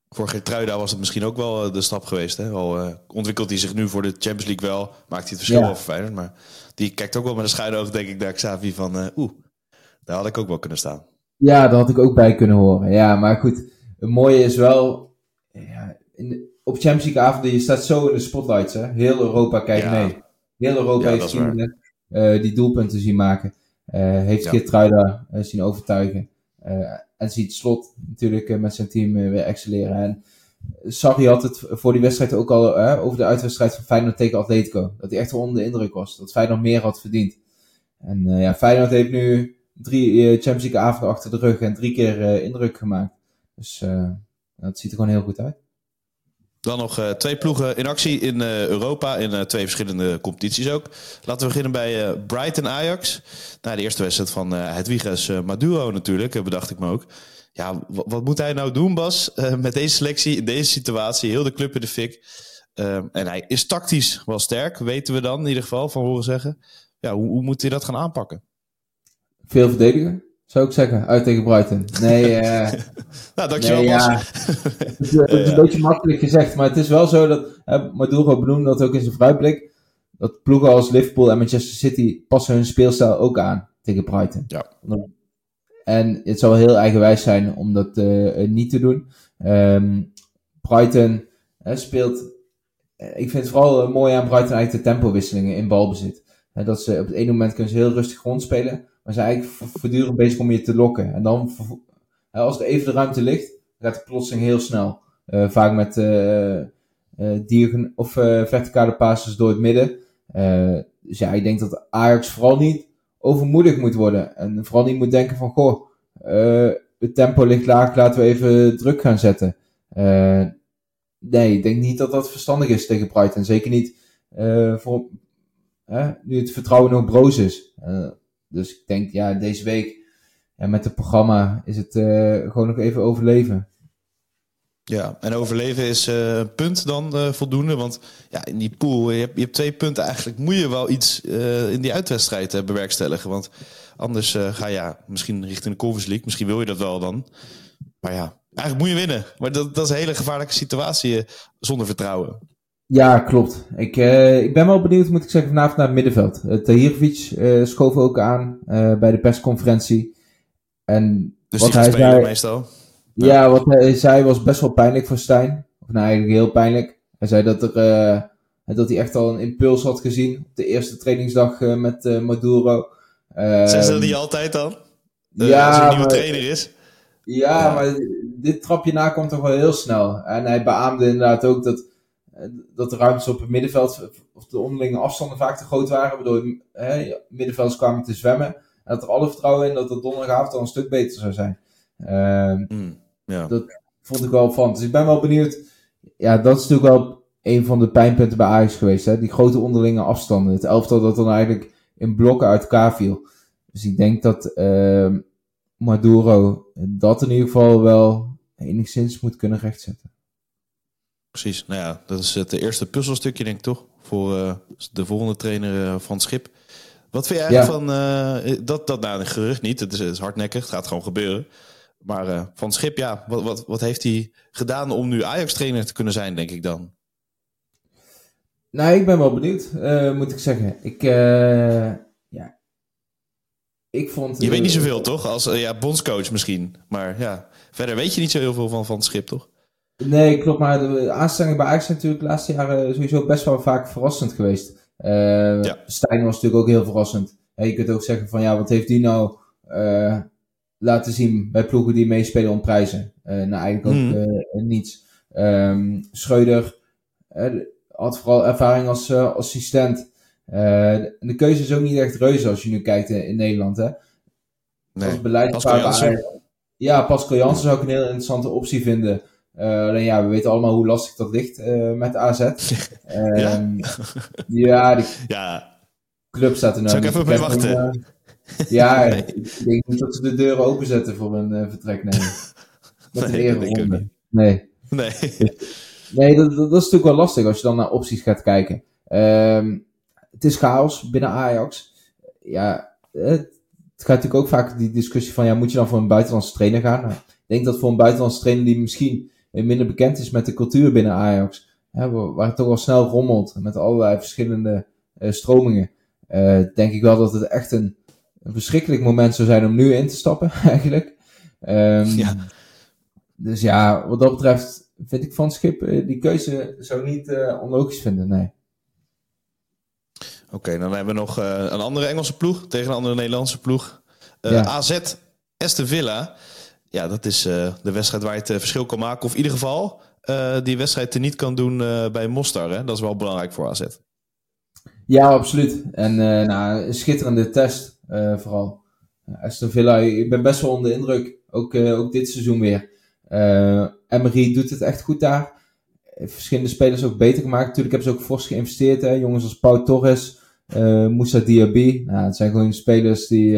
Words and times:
Voor 0.09 0.29
Gertruida 0.29 0.79
was 0.79 0.91
het 0.91 0.99
misschien 0.99 1.25
ook 1.25 1.37
wel 1.37 1.73
de 1.73 1.81
stap 1.81 2.05
geweest. 2.05 2.37
Hè? 2.37 2.51
Al 2.51 2.95
ontwikkelt 3.07 3.49
hij 3.49 3.59
zich 3.59 3.75
nu 3.75 3.89
voor 3.89 4.03
de 4.03 4.15
Champions 4.19 4.45
League 4.45 4.69
wel, 4.69 4.91
maakt 5.09 5.29
hij 5.29 5.39
het 5.39 5.39
verschil 5.39 5.61
ja. 5.61 6.01
wel. 6.01 6.13
Maar 6.13 6.33
die 6.75 6.95
kijkt 6.95 7.17
ook 7.17 7.25
wel 7.25 7.35
met 7.35 7.45
een 7.45 7.51
schuine 7.51 7.77
oog, 7.77 7.91
denk 7.91 8.09
ik, 8.09 8.19
naar 8.19 8.33
Xavi 8.33 8.73
van... 8.73 9.11
oeh, 9.17 9.31
daar 10.05 10.17
had 10.17 10.27
ik 10.27 10.39
ook 10.39 10.49
wel 10.49 10.59
kunnen 10.59 10.79
staan. 10.79 11.03
Ja, 11.37 11.69
daar 11.69 11.79
had 11.79 11.89
ik 11.89 11.99
ook 11.99 12.15
bij 12.15 12.35
kunnen 12.35 12.57
horen. 12.57 12.93
Ja, 12.93 13.17
maar 13.17 13.37
goed, 13.37 13.63
het 13.99 14.11
mooie 14.11 14.45
is 14.45 14.57
wel 14.57 15.15
ja, 15.53 15.97
in 16.15 16.53
op 16.65 16.75
Champions 16.79 17.05
League 17.05 17.23
avonden, 17.23 17.53
je 17.53 17.59
staat 17.59 17.85
zo 17.85 18.07
in 18.07 18.15
de 18.15 18.21
spotlights. 18.21 18.75
Hè? 18.75 18.93
Heel 18.93 19.21
Europa 19.21 19.61
kijkt 19.61 19.91
mee. 19.91 20.23
Heel 20.59 20.77
Europa 20.77 21.09
heeft 21.09 21.31
zien, 21.31 21.59
uh, 21.59 21.67
die 22.15 22.53
doelpunten 22.53 23.01
zien 23.01 23.17
maken. 23.17 23.55
Uh, 23.95 24.01
heeft 24.01 24.45
ja. 24.45 24.51
Geertruida 24.51 25.27
uh, 25.35 25.43
zien 25.43 25.63
overtuigen. 25.63 26.29
en 27.17 27.31
ziet 27.31 27.53
Slot 27.55 27.95
natuurlijk 28.09 28.59
met 28.59 28.75
zijn 28.75 28.89
team 28.89 29.13
weer 29.13 29.43
excelleren. 29.43 29.97
En 29.97 30.25
Sarri 30.85 31.27
had 31.27 31.43
het 31.43 31.63
voor 31.69 31.93
die 31.93 32.01
wedstrijd 32.01 32.33
ook 32.33 32.51
al 32.51 32.79
over 32.79 33.19
de 33.19 33.25
uitwedstrijd 33.25 33.75
van 33.75 33.85
Feyenoord 33.85 34.17
tegen 34.17 34.39
Atletico. 34.39 34.95
Dat 34.99 35.11
hij 35.11 35.21
echt 35.21 35.33
onder 35.33 35.63
de 35.63 35.65
indruk 35.65 35.95
was. 35.95 36.17
Dat 36.17 36.33
Feyenoord 36.33 36.61
meer 36.61 36.81
had 36.81 37.01
verdiend. 37.01 37.39
En 37.99 38.29
ja, 38.29 38.55
Feyenoord 38.55 38.91
heeft 38.91 39.11
nu 39.11 39.57
drie 39.73 40.23
Champions 40.33 40.63
League 40.63 40.81
avonden 40.81 41.11
achter 41.11 41.31
de 41.31 41.37
rug 41.37 41.61
en 41.61 41.75
drie 41.75 41.95
keer 41.95 42.43
indruk 42.43 42.79
gemaakt. 42.79 43.15
Dus 43.55 43.85
dat 44.57 44.79
ziet 44.79 44.91
er 44.91 44.97
gewoon 44.97 45.13
heel 45.13 45.23
goed 45.23 45.41
uit. 45.41 45.57
Dan 46.65 46.79
nog 46.79 46.99
uh, 46.99 47.11
twee 47.11 47.37
ploegen 47.37 47.77
in 47.77 47.87
actie 47.87 48.19
in 48.21 48.41
uh, 48.41 48.67
Europa, 48.67 49.17
in 49.17 49.31
uh, 49.31 49.41
twee 49.41 49.63
verschillende 49.63 50.21
competities 50.21 50.71
ook. 50.71 50.85
Laten 51.25 51.41
we 51.41 51.47
beginnen 51.47 51.73
bij 51.73 52.19
Brighton 52.27 52.69
Ajax. 52.69 53.21
Nou, 53.61 53.77
de 53.77 53.83
eerste 53.83 54.03
wedstrijd 54.03 54.31
van 54.31 54.53
Hedwiges 54.53 55.29
Maduro 55.29 55.91
natuurlijk, 55.91 56.45
bedacht 56.45 56.71
ik 56.71 56.79
me 56.79 56.91
ook. 56.91 57.07
Ja, 57.53 57.81
wat 57.89 58.25
moet 58.25 58.39
hij 58.39 58.53
nou 58.53 58.71
doen, 58.71 58.95
Bas, 58.95 59.31
met 59.59 59.73
deze 59.73 59.95
selectie, 59.95 60.37
in 60.37 60.45
deze 60.45 60.71
situatie? 60.71 61.31
Heel 61.31 61.43
de 61.43 61.53
club 61.53 61.75
in 61.75 61.81
de 61.81 61.87
fik. 61.87 62.25
En 62.75 63.27
hij 63.27 63.45
is 63.49 63.67
tactisch 63.67 64.23
wel 64.27 64.39
sterk, 64.39 64.79
weten 64.79 65.15
we 65.15 65.21
dan 65.21 65.41
in 65.41 65.47
ieder 65.47 65.63
geval, 65.63 65.89
van 65.89 66.05
horen 66.05 66.25
zeggen. 66.25 66.59
Ja, 67.01 67.15
hoe, 67.15 67.29
hoe 67.29 67.43
moet 67.43 67.61
hij 67.61 67.71
dat 67.71 67.85
gaan 67.85 67.97
aanpakken? 67.97 68.43
Veel 69.47 69.69
verdedigen 69.69 70.34
zou 70.45 70.67
ik 70.67 70.73
zeggen, 70.73 71.07
uit 71.07 71.25
tegen 71.25 71.45
Brighton. 71.45 71.85
Nee, 72.01 72.41
uh, 72.43 72.73
nou, 73.37 73.49
dankjewel 73.49 73.79
nee, 73.79 73.89
ja. 73.89 74.11
het, 74.79 74.97
is, 74.99 75.11
het 75.11 75.31
is 75.31 75.49
een 75.49 75.63
beetje 75.63 75.79
makkelijk 75.79 76.19
gezegd, 76.19 76.55
maar 76.55 76.69
het 76.69 76.77
is 76.77 76.89
wel 76.89 77.07
zo 77.07 77.27
dat, 77.27 77.47
uh, 77.67 77.93
Maduro 77.93 78.41
benoemde 78.41 78.65
dat 78.65 78.83
ook 78.83 78.95
in 78.95 79.01
zijn 79.01 79.15
vrijblik, 79.15 79.73
dat 80.11 80.43
ploegen 80.43 80.69
als 80.69 80.91
Liverpool 80.91 81.31
en 81.31 81.39
Manchester 81.39 81.75
City 81.75 82.25
passen 82.29 82.55
hun 82.55 82.65
speelstijl 82.65 83.19
ook 83.19 83.39
aan 83.39 83.69
tegen 83.83 84.05
Brighton. 84.05 84.45
Ja. 84.47 84.67
En 85.85 86.21
het 86.25 86.39
zou 86.39 86.57
heel 86.57 86.77
eigenwijs 86.77 87.23
zijn 87.23 87.57
om 87.57 87.73
dat 87.73 87.99
uh, 87.99 88.49
niet 88.49 88.71
te 88.71 88.79
doen. 88.79 89.07
Um, 89.47 90.13
Brighton 90.61 91.29
speelt, 91.65 92.25
ik 92.97 93.31
vind 93.31 93.33
het 93.33 93.49
vooral 93.49 93.89
mooi 93.89 94.15
aan 94.15 94.29
Brighton 94.29 94.57
eigenlijk 94.57 94.85
de 94.85 94.91
tempowisselingen 94.91 95.57
in 95.57 95.69
balbezit. 95.69 96.23
dat 96.53 96.83
ze 96.83 97.01
op 97.01 97.07
het 97.07 97.15
ene 97.15 97.33
moment 97.33 97.53
kunnen 97.55 97.73
ze 97.73 97.79
heel 97.79 97.93
rustig 97.93 98.23
rondspelen. 98.23 98.89
Maar 99.05 99.15
zijn 99.15 99.27
eigenlijk 99.27 99.57
voortdurend 99.79 100.17
bezig 100.17 100.39
om 100.39 100.51
je 100.51 100.63
te 100.63 100.75
lokken. 100.75 101.15
En 101.15 101.23
dan, 101.23 101.51
als 102.31 102.61
er 102.61 102.67
even 102.67 102.87
de 102.87 102.93
ruimte 102.93 103.23
ligt, 103.23 103.53
gaat 103.81 103.95
de 103.95 104.03
plotseling 104.05 104.45
heel 104.45 104.61
snel. 104.61 105.01
Uh, 105.27 105.51
vaak 105.51 105.73
met 105.73 105.97
uh, 105.97 107.89
of 107.95 108.13
verticale 108.13 108.97
passes 108.97 109.37
door 109.37 109.49
het 109.49 109.59
midden. 109.59 109.99
dus 111.01 111.19
ja, 111.19 111.33
ik 111.33 111.45
denk 111.45 111.59
dat 111.59 111.87
Ajax 111.91 112.31
vooral 112.31 112.57
niet 112.57 112.87
overmoedig 113.19 113.77
moet 113.77 113.95
worden. 113.95 114.37
En 114.37 114.65
vooral 114.65 114.85
niet 114.85 114.97
moet 114.97 115.11
denken 115.11 115.37
van, 115.37 115.51
goh, 115.51 115.87
het 116.99 117.15
tempo 117.15 117.45
ligt 117.45 117.67
laag, 117.67 117.97
laten 117.97 118.21
we 118.21 118.27
even 118.27 118.77
druk 118.77 119.01
gaan 119.01 119.19
zetten. 119.19 119.57
nee, 121.19 121.57
ik 121.57 121.63
denk 121.63 121.81
niet 121.81 121.99
dat 121.99 122.11
dat 122.11 122.31
verstandig 122.31 122.69
is 122.69 122.87
tegen 122.87 123.09
Brighton. 123.09 123.45
Zeker 123.45 123.71
niet 123.71 123.97
voor, 124.77 125.05
nu 126.23 126.39
het 126.39 126.51
vertrouwen 126.51 126.91
nog 126.91 127.05
broos 127.05 127.39
is. 127.39 127.75
Dus 128.55 128.71
ik 128.71 128.87
denk, 128.87 129.13
ja, 129.13 129.33
deze 129.33 129.65
week 129.65 129.97
ja, 130.57 130.67
met 130.67 130.85
het 130.85 130.95
programma 130.95 131.63
is 131.65 131.77
het 131.77 131.95
uh, 131.95 132.51
gewoon 132.51 132.67
nog 132.67 132.79
even 132.79 133.03
overleven. 133.03 133.69
Ja, 134.85 135.17
en 135.21 135.33
overleven 135.33 135.85
is 135.85 136.09
uh, 136.09 136.39
een 136.39 136.55
punt 136.55 136.87
dan 136.87 137.17
uh, 137.17 137.33
voldoende. 137.33 137.77
Want 137.77 138.01
ja, 138.31 138.45
in 138.45 138.59
die 138.59 138.77
pool, 138.77 139.11
je 139.11 139.21
hebt, 139.21 139.35
je 139.35 139.41
hebt 139.41 139.55
twee 139.55 139.73
punten. 139.73 140.05
Eigenlijk 140.05 140.39
moet 140.39 140.57
je 140.57 140.69
wel 140.69 140.91
iets 140.91 141.21
in 141.71 141.81
die 141.81 141.93
uitwedstrijd 141.93 142.67
bewerkstelligen. 142.67 143.31
Want 143.31 143.51
anders 143.97 144.37
ga 144.51 144.67
je 144.67 144.75
ja, 144.75 144.99
misschien 145.07 145.47
richting 145.47 145.75
de 145.75 145.81
Conference 145.81 146.09
League. 146.09 146.25
Misschien 146.27 146.47
wil 146.47 146.61
je 146.61 146.67
dat 146.67 146.79
wel 146.79 146.99
dan. 146.99 147.27
Maar 148.01 148.13
ja, 148.13 148.41
eigenlijk 148.55 148.79
moet 148.79 148.99
je 148.99 149.07
winnen. 149.07 149.25
Maar 149.39 149.53
dat, 149.53 149.75
dat 149.75 149.85
is 149.85 149.91
een 149.91 149.97
hele 149.97 150.15
gevaarlijke 150.15 150.53
situatie 150.53 151.25
zonder 151.61 151.87
vertrouwen. 151.87 152.39
Ja, 152.87 153.19
klopt. 153.19 153.67
Ik, 153.77 153.97
uh, 153.97 154.43
ik 154.43 154.55
ben 154.55 154.67
wel 154.67 154.83
benieuwd, 154.83 155.09
moet 155.09 155.25
ik 155.25 155.31
zeggen, 155.31 155.51
vanavond 155.51 155.77
naar 155.77 155.87
het 155.87 155.95
middenveld. 155.95 156.41
Uh, 156.47 156.57
Tahirovic 156.57 157.31
uh, 157.39 157.65
schoof 157.65 157.97
ook 157.97 158.19
aan 158.19 158.59
bij 159.01 159.11
de 159.11 159.19
persconferentie. 159.19 160.15
En 160.85 161.35
dus 161.49 161.61
wat 161.61 161.73
hij 161.73 161.91
zei, 161.91 162.23
meestal? 162.23 162.67
Ja. 163.15 163.27
ja. 163.27 163.51
wat 163.51 163.65
hij 163.65 163.95
zei 163.95 164.23
was 164.23 164.43
best 164.43 164.61
wel 164.61 164.71
pijnlijk 164.71 165.07
voor 165.07 165.19
Stijn. 165.19 165.67
Of 165.81 165.89
nou, 165.89 166.07
eigenlijk 166.07 166.35
heel 166.35 166.51
pijnlijk. 166.51 166.99
Hij 167.19 167.29
zei 167.29 167.43
dat, 167.43 167.63
er, 167.63 168.31
dat 168.65 168.89
hij 168.89 168.99
echt 168.99 169.15
al 169.15 169.33
een 169.33 169.41
impuls 169.41 169.83
had 169.83 170.01
gezien 170.01 170.37
op 170.39 170.47
de 170.55 170.67
eerste 170.67 170.97
trainingsdag 170.97 171.61
met 171.61 172.21
Maduro. 172.23 172.89
Zijn 173.35 173.85
ze 173.85 173.93
dat 173.93 174.01
niet 174.01 174.15
altijd 174.15 174.53
dan? 174.53 174.77
ja, 175.29 175.69
als 175.69 175.77
er 175.77 175.83
een 175.83 175.89
nieuwe 175.89 176.07
trainer 176.07 176.51
is? 176.51 176.71
Ja, 177.25 177.59
ja, 177.59 177.75
maar 177.75 177.97
dit 178.25 178.63
trapje 178.63 178.93
na 178.93 179.09
komt 179.09 179.29
toch 179.29 179.41
wel 179.41 179.57
heel 179.57 179.73
snel. 179.73 180.25
En 180.25 180.45
hij 180.45 180.65
beaamde 180.65 181.05
inderdaad 181.05 181.45
ook 181.45 181.65
dat 181.65 181.85
dat 182.75 182.91
de 182.91 182.97
ruimtes 182.97 183.29
op 183.29 183.41
het 183.41 183.49
middenveld, 183.49 184.11
of 184.33 184.47
de 184.47 184.59
onderlinge 184.59 184.99
afstanden 184.99 185.39
vaak 185.39 185.59
te 185.59 185.65
groot 185.65 185.89
waren, 185.89 186.15
waardoor 186.15 186.57
hè, 186.73 187.15
middenvelders 187.29 187.77
kwamen 187.77 188.05
te 188.05 188.15
zwemmen. 188.15 188.47
En 188.85 188.95
dat 188.95 189.03
er 189.03 189.09
alle 189.09 189.29
vertrouwen 189.29 189.69
in 189.69 189.75
dat 189.75 189.91
het 189.91 190.03
donderdagavond 190.03 190.55
al 190.55 190.61
een 190.61 190.67
stuk 190.67 190.89
beter 190.89 191.21
zou 191.21 191.33
zijn. 191.33 191.59
Uh, 191.99 192.81
ja. 193.25 193.47
Dat 193.47 193.81
vond 194.03 194.25
ik 194.25 194.31
wel 194.31 194.53
van. 194.53 194.73
Dus 194.73 194.83
ik 194.83 194.93
ben 194.93 195.07
wel 195.07 195.21
benieuwd. 195.21 195.59
Ja, 196.17 196.39
dat 196.39 196.57
is 196.57 196.69
natuurlijk 196.69 196.97
wel 196.97 197.23
een 197.43 197.65
van 197.65 197.79
de 197.79 197.91
pijnpunten 197.91 198.37
bij 198.37 198.47
Ajax 198.47 198.77
geweest. 198.77 199.05
Hè? 199.05 199.19
Die 199.19 199.33
grote 199.33 199.59
onderlinge 199.59 200.01
afstanden. 200.01 200.53
Het 200.53 200.65
elftal 200.65 201.01
dat 201.01 201.17
dan 201.17 201.31
eigenlijk 201.31 201.73
in 201.97 202.17
blokken 202.17 202.49
uit 202.49 202.63
elkaar 202.63 202.95
viel. 202.95 203.27
Dus 203.73 203.85
ik 203.85 203.97
denk 203.97 204.23
dat 204.23 204.53
uh, 204.55 205.17
Maduro 205.77 206.67
dat 206.75 207.23
in 207.23 207.31
ieder 207.31 207.47
geval 207.47 207.83
wel 207.83 208.37
enigszins 208.57 209.21
moet 209.21 209.37
kunnen 209.37 209.59
rechtzetten. 209.59 210.11
Precies, 211.41 211.67
nou 211.67 211.81
ja, 211.81 212.03
dat 212.07 212.19
is 212.19 212.35
het 212.35 212.53
eerste 212.53 212.87
puzzelstukje 212.87 213.45
denk 213.45 213.57
ik 213.57 213.63
toch? 213.63 213.85
Voor 214.03 214.37
uh, 214.37 214.55
de 214.93 215.07
volgende 215.07 215.37
trainer 215.37 215.85
uh, 215.85 215.99
van 215.99 216.21
Schip. 216.21 216.49
Wat 217.11 217.27
vind 217.27 217.41
jij 217.41 217.51
ja. 217.51 217.65
van, 217.65 217.91
uh, 217.91 218.59
dat, 218.63 218.87
dat 218.87 219.01
nou 219.01 219.21
een 219.21 219.27
gerucht 219.27 219.63
niet, 219.63 219.81
het 219.81 219.93
is, 219.93 219.99
het 219.99 220.11
is, 220.11 220.19
hardnekkig, 220.19 220.61
het 220.61 220.71
gaat 220.71 220.87
gewoon 220.87 221.03
gebeuren. 221.03 221.47
Maar 221.99 222.51
van 222.55 222.73
Schip, 222.73 222.97
ja, 222.97 223.25
wat, 223.29 223.43
wat, 223.43 223.65
wat 223.67 223.81
heeft 223.81 224.03
hij 224.03 224.33
gedaan 224.51 224.91
om 224.91 225.09
nu 225.09 225.23
Ajax-trainer 225.23 225.87
te 225.87 225.93
kunnen 225.93 226.13
zijn, 226.13 226.35
denk 226.35 226.51
ik 226.51 226.63
dan? 226.63 226.95
Nou, 228.71 228.95
ik 228.95 229.07
ben 229.07 229.19
wel 229.19 229.35
benieuwd, 229.35 229.73
moet 230.15 230.33
ik 230.33 230.39
zeggen. 230.39 230.77
Ik, 230.83 231.03
ja, 232.29 232.61
ik 233.91 234.11
vond... 234.11 234.43
Je 234.43 234.51
weet 234.51 234.63
niet 234.63 234.73
zoveel, 234.73 235.01
toch? 235.01 235.27
Als 235.27 235.45
ja, 235.45 235.79
bondscoach 235.79 236.31
misschien. 236.31 236.75
Maar 236.89 237.21
ja, 237.21 237.49
verder 237.71 237.97
weet 237.97 238.15
je 238.15 238.21
niet 238.21 238.31
zo 238.31 238.39
heel 238.39 238.55
veel 238.55 238.69
van, 238.69 238.87
van 238.87 239.03
Schip, 239.03 239.27
toch? 239.27 239.49
Nee, 239.97 240.39
klopt. 240.39 240.59
Maar 240.59 240.79
de 240.79 241.11
aanstellingen 241.11 241.57
bij 241.57 241.67
Ajax 241.67 241.85
zijn 241.85 241.97
natuurlijk 241.97 242.23
de 242.23 242.29
laatste 242.29 242.53
jaren 242.53 242.95
sowieso 242.95 243.27
best 243.27 243.45
wel 243.45 243.61
vaak 243.61 243.89
verrassend 243.89 244.33
geweest. 244.33 244.83
Uh, 244.99 245.63
ja. 245.63 245.79
Stijn 245.87 246.25
was 246.25 246.35
natuurlijk 246.35 246.63
ook 246.63 246.69
heel 246.69 246.85
verrassend. 246.85 247.37
je 247.55 247.75
kunt 247.75 247.91
ook 247.91 248.03
zeggen 248.03 248.29
van 248.29 248.43
ja, 248.43 248.57
wat 248.57 248.69
heeft 248.69 248.89
die 248.89 249.01
nou 249.01 249.37
uh, 249.69 250.21
laten 250.79 251.13
zien 251.13 251.49
bij 251.53 251.65
ploegen 251.65 251.95
die 251.95 252.07
meespelen 252.07 252.51
om 252.51 252.61
prijzen? 252.61 253.13
Uh, 253.25 253.35
nou, 253.35 253.63
eigenlijk 253.63 253.87
ook 253.87 253.93
hmm. 253.93 254.67
niets. 254.67 255.07
Um, 255.33 256.09
Schreuder 256.13 256.79
had 257.91 258.19
vooral 258.19 258.47
ervaring 258.47 258.89
als 258.89 259.13
assistent. 259.13 260.11
de 260.45 261.35
keuze 261.37 261.63
is 261.63 261.73
ook 261.73 261.83
niet 261.83 261.99
echt 261.99 262.17
reuze 262.17 262.49
als 262.49 262.63
je 262.63 262.71
nu 262.71 262.81
kijkt 262.81 263.09
in, 263.09 263.37
Nederland. 263.37 263.77
Hè? 263.77 263.89
Nee. 264.93 265.09
Als 265.09 265.21
beleidspaar. 265.21 266.23
Ja, 266.77 267.03
Pascal 267.03 267.37
Jansen 267.37 267.63
zou 267.63 267.77
ik 267.77 267.83
een 267.83 267.89
heel 267.89 268.03
interessante 268.03 268.49
optie 268.49 268.83
vinden. 268.83 269.23
Uh, 269.59 269.89
alleen 269.89 270.05
ja, 270.05 270.23
we 270.23 270.29
weten 270.29 270.51
allemaal 270.51 270.75
hoe 270.75 270.87
lastig 270.87 271.15
dat 271.15 271.31
ligt 271.31 271.59
uh, 271.59 271.93
met 271.93 272.17
AZ. 272.17 272.41
Um, 272.41 272.55
ja? 273.37 273.53
Ehm, 273.53 273.79
ja, 274.47 274.95
die 274.95 275.05
ja. 275.27 275.77
club 276.31 276.57
staat 276.57 276.77
er 276.77 276.83
nou 276.83 276.91
Zou 276.91 277.03
ik 277.03 277.09
even 277.09 277.27
mee 277.27 277.39
wachten? 277.39 277.71
Uh, 277.71 278.69
ja, 278.69 279.05
ik 279.15 279.65
denk 279.65 279.87
niet 279.87 279.99
dat 279.99 280.15
ze 280.15 280.23
de 280.23 280.35
deuren 280.35 280.65
openzetten 280.65 281.17
voor 281.17 281.35
een 281.35 281.71
vertrek. 281.71 282.05
Nee, 282.05 282.21
met 283.13 283.33
nee, 283.33 283.49
een 283.49 283.65
ronde. 283.65 284.09
Nee. 284.29 284.69
Nee. 284.89 285.13
nee, 286.11 286.37
dat, 286.37 286.51
dat, 286.51 286.67
is 286.67 286.71
natuurlijk 286.71 287.05
wel 287.05 287.15
lastig 287.15 287.47
als 287.47 287.57
je 287.57 287.63
dan 287.63 287.77
naar 287.77 287.91
opties 287.91 288.23
gaat 288.23 288.43
kijken. 288.43 288.83
Um, 289.09 289.87
het 290.31 290.45
is 290.45 290.57
chaos 290.57 291.11
binnen 291.11 291.31
Ajax. 291.31 291.95
Ja, 292.43 292.97
het, 293.13 293.55
het 293.97 294.05
gaat 294.05 294.17
natuurlijk 294.17 294.35
ook 294.35 294.49
vaak 294.49 294.79
die 294.79 294.91
discussie 294.91 295.33
van, 295.33 295.45
ja, 295.45 295.55
moet 295.55 295.71
je 295.71 295.77
dan 295.77 295.89
voor 295.89 295.99
een 295.99 296.09
buitenlandse 296.09 296.53
trainer 296.53 296.81
gaan? 296.81 297.01
Nou, 297.01 297.13
ik 297.13 297.45
denk 297.47 297.65
dat 297.65 297.79
voor 297.79 297.91
een 297.91 297.97
buitenlandse 297.97 298.41
trainer 298.41 298.65
die 298.65 298.79
misschien 298.79 299.31
minder 299.63 299.87
bekend 299.87 300.19
is 300.19 300.31
met 300.31 300.47
de 300.47 300.55
cultuur 300.55 300.93
binnen 300.93 301.13
Ajax. 301.13 301.69
Hè, 301.93 302.11
waar 302.11 302.47
het 302.47 302.57
toch 302.57 302.67
wel 302.67 302.77
snel 302.77 303.09
rommelt 303.09 303.55
met 303.59 303.77
allerlei 303.77 304.17
verschillende 304.17 304.87
uh, 305.19 305.31
stromingen. 305.31 305.91
Uh, 306.29 306.63
denk 306.75 306.93
ik 306.93 307.03
wel 307.03 307.17
dat 307.17 307.33
het 307.33 307.43
echt 307.43 307.73
een, 307.73 307.97
een, 308.43 308.53
verschrikkelijk 308.53 309.03
moment 309.03 309.35
zou 309.35 309.49
zijn 309.49 309.65
om 309.65 309.75
nu 309.75 309.95
in 309.95 310.09
te 310.09 310.17
stappen, 310.17 310.51
eigenlijk. 310.75 311.15
Um, 311.61 312.05
ja. 312.05 312.37
Dus 313.37 313.61
ja, 313.61 314.09
wat 314.09 314.21
dat 314.21 314.31
betreft 314.31 314.93
vind 315.07 315.25
ik 315.25 315.35
van 315.35 315.51
Schip 315.51 315.83
uh, 315.83 316.07
die 316.07 316.19
keuze 316.19 316.77
zou 316.79 317.05
niet 317.05 317.33
onlogisch 317.61 318.01
vinden, 318.01 318.29
nee. 318.29 318.53
Oké, 320.47 320.55
okay, 320.55 320.79
dan 320.79 320.95
hebben 320.95 321.15
we 321.15 321.21
nog 321.21 321.37
een 321.37 321.81
andere 321.81 322.07
Engelse 322.07 322.37
ploeg 322.37 322.67
tegen 322.67 322.89
een 322.89 322.97
andere 322.97 323.15
Nederlandse 323.15 323.61
ploeg. 323.61 324.03
Ja. 324.41 324.65
AZ 324.65 325.17
Aston 325.57 325.87
Villa 325.87 326.35
ja, 326.95 327.09
dat 327.09 327.25
is 327.25 327.47
uh, 327.47 327.75
de 327.83 327.93
wedstrijd 327.93 328.23
waar 328.23 328.33
je 328.33 328.41
het 328.41 328.51
uh, 328.51 328.57
verschil 328.57 328.87
kan 328.87 328.99
maken. 328.99 329.25
Of 329.25 329.31
in 329.31 329.37
ieder 329.37 329.53
geval 329.53 330.01
uh, 330.25 330.57
die 330.63 330.77
wedstrijd 330.77 331.11
te 331.11 331.19
niet 331.19 331.37
kan 331.37 331.55
doen 331.55 331.79
bij 332.13 332.29
Mostar. 332.29 332.71
Hè? 332.71 332.85
Dat 332.85 332.97
is 332.97 333.03
wel 333.03 333.17
belangrijk 333.17 333.53
voor 333.53 333.69
AZ. 333.69 333.83
Ja, 335.07 335.29
absoluut. 335.29 335.83
En 335.93 336.15
nou, 336.47 336.83
een 336.83 336.95
schitterende 336.95 337.51
test 337.51 337.99
vooral. 338.37 338.83
Aston 339.43 339.71
Villa, 339.71 339.99
ik 339.99 340.31
ben 340.31 340.43
best 340.43 340.61
wel 340.61 340.71
onder 340.71 340.91
de 340.91 340.97
indruk. 340.97 341.37
Ook, 341.51 341.75
ook 341.75 342.13
dit 342.13 342.29
seizoen 342.29 342.61
weer. 342.61 342.91
Emery 344.09 344.55
doet 344.55 344.71
het 344.71 344.81
echt 344.81 345.03
goed 345.03 345.21
daar. 345.21 345.53
Verschillende 346.15 346.71
spelers 346.71 347.05
ook 347.05 347.19
beter 347.19 347.43
gemaakt. 347.43 347.67
Natuurlijk 347.67 347.95
hebben 347.95 348.13
ze 348.13 348.19
ook 348.19 348.25
fors 348.25 348.47
geïnvesteerd. 348.47 349.03
Hè? 349.03 349.11
Jongens 349.11 349.45
als 349.45 349.59
Pau 349.59 349.85
Torres, 349.85 350.39
Moussa 351.11 351.39
Diaby. 351.39 352.03
Nou, 352.07 352.25
het 352.25 352.37
zijn 352.37 352.51
gewoon 352.51 352.73
spelers 352.73 353.27
die 353.27 353.57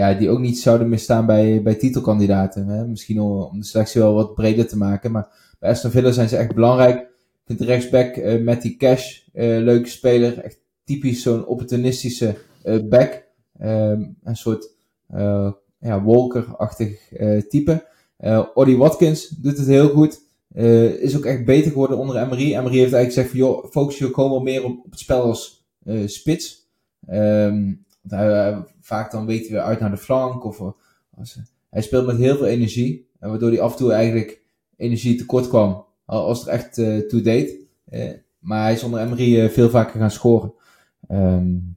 ja, 0.00 0.14
die 0.14 0.30
ook 0.30 0.38
niet 0.38 0.58
zouden 0.58 0.88
misstaan 0.88 1.26
bij, 1.26 1.62
bij 1.62 1.74
titelkandidaten. 1.74 2.66
Hè? 2.66 2.86
Misschien 2.86 3.20
om 3.20 3.60
de 3.60 3.66
selectie 3.66 4.00
wel 4.00 4.14
wat 4.14 4.34
breder 4.34 4.66
te 4.66 4.76
maken. 4.76 5.10
Maar 5.10 5.54
bij 5.58 5.70
Aston 5.70 5.90
Villa 5.90 6.10
zijn 6.10 6.28
ze 6.28 6.36
echt 6.36 6.54
belangrijk. 6.54 7.00
Ik 7.00 7.46
vind 7.46 7.58
de 7.58 7.64
rechtsback 7.64 8.16
uh, 8.16 8.60
die 8.60 8.76
cash 8.76 9.20
uh, 9.34 9.58
leuke 9.58 9.88
speler. 9.88 10.38
Echt 10.38 10.60
typisch 10.84 11.22
zo'n 11.22 11.46
opportunistische 11.46 12.36
uh, 12.64 12.88
back. 12.88 13.24
Ehm, 13.58 14.04
een 14.22 14.36
soort 14.36 14.70
ja, 15.80 16.04
Walker-achtig 16.04 17.12
type. 17.48 17.86
Oddy 18.54 18.76
Watkins 18.76 19.28
doet 19.28 19.56
het 19.56 19.66
heel 19.66 19.88
goed. 19.88 20.20
is 21.00 21.16
ook 21.16 21.24
echt 21.24 21.44
beter 21.44 21.70
geworden 21.70 21.98
onder 21.98 22.16
Emery. 22.16 22.54
Emery 22.54 22.78
heeft 22.78 22.92
eigenlijk 22.92 23.06
gezegd 23.12 23.30
van 23.30 23.38
joh, 23.38 23.70
focus 23.70 23.98
je 23.98 24.14
gewoon 24.14 24.30
wel 24.30 24.40
meer 24.40 24.64
op, 24.64 24.78
op 24.84 24.90
het 24.90 25.00
spel 25.00 25.22
als 25.22 25.66
spits. 26.06 26.68
Um, 27.10 27.84
hij, 28.10 28.64
vaak 28.80 29.10
dan 29.10 29.26
weet 29.26 29.40
hij 29.40 29.50
weer 29.50 29.60
uit 29.60 29.80
naar 29.80 29.90
de 29.90 29.96
flank. 29.96 30.44
Of, 30.44 30.60
als, 31.16 31.38
hij 31.70 31.82
speelt 31.82 32.06
met 32.06 32.16
heel 32.16 32.36
veel 32.36 32.46
energie. 32.46 33.08
En 33.18 33.28
waardoor 33.28 33.50
hij 33.50 33.60
af 33.60 33.72
en 33.72 33.78
toe 33.78 33.92
eigenlijk 33.92 34.42
energie 34.76 35.14
tekort 35.14 35.48
kwam. 35.48 35.84
Als 36.04 36.38
het 36.38 36.48
echt 36.48 36.78
uh, 36.78 37.08
toe 37.08 37.20
deed. 37.20 37.56
Maar 38.38 38.62
hij 38.62 38.72
is 38.72 38.82
onder 38.82 39.00
Emery 39.00 39.40
uh, 39.40 39.48
veel 39.48 39.70
vaker 39.70 40.00
gaan 40.00 40.10
scoren. 40.10 40.52
Um, 41.10 41.76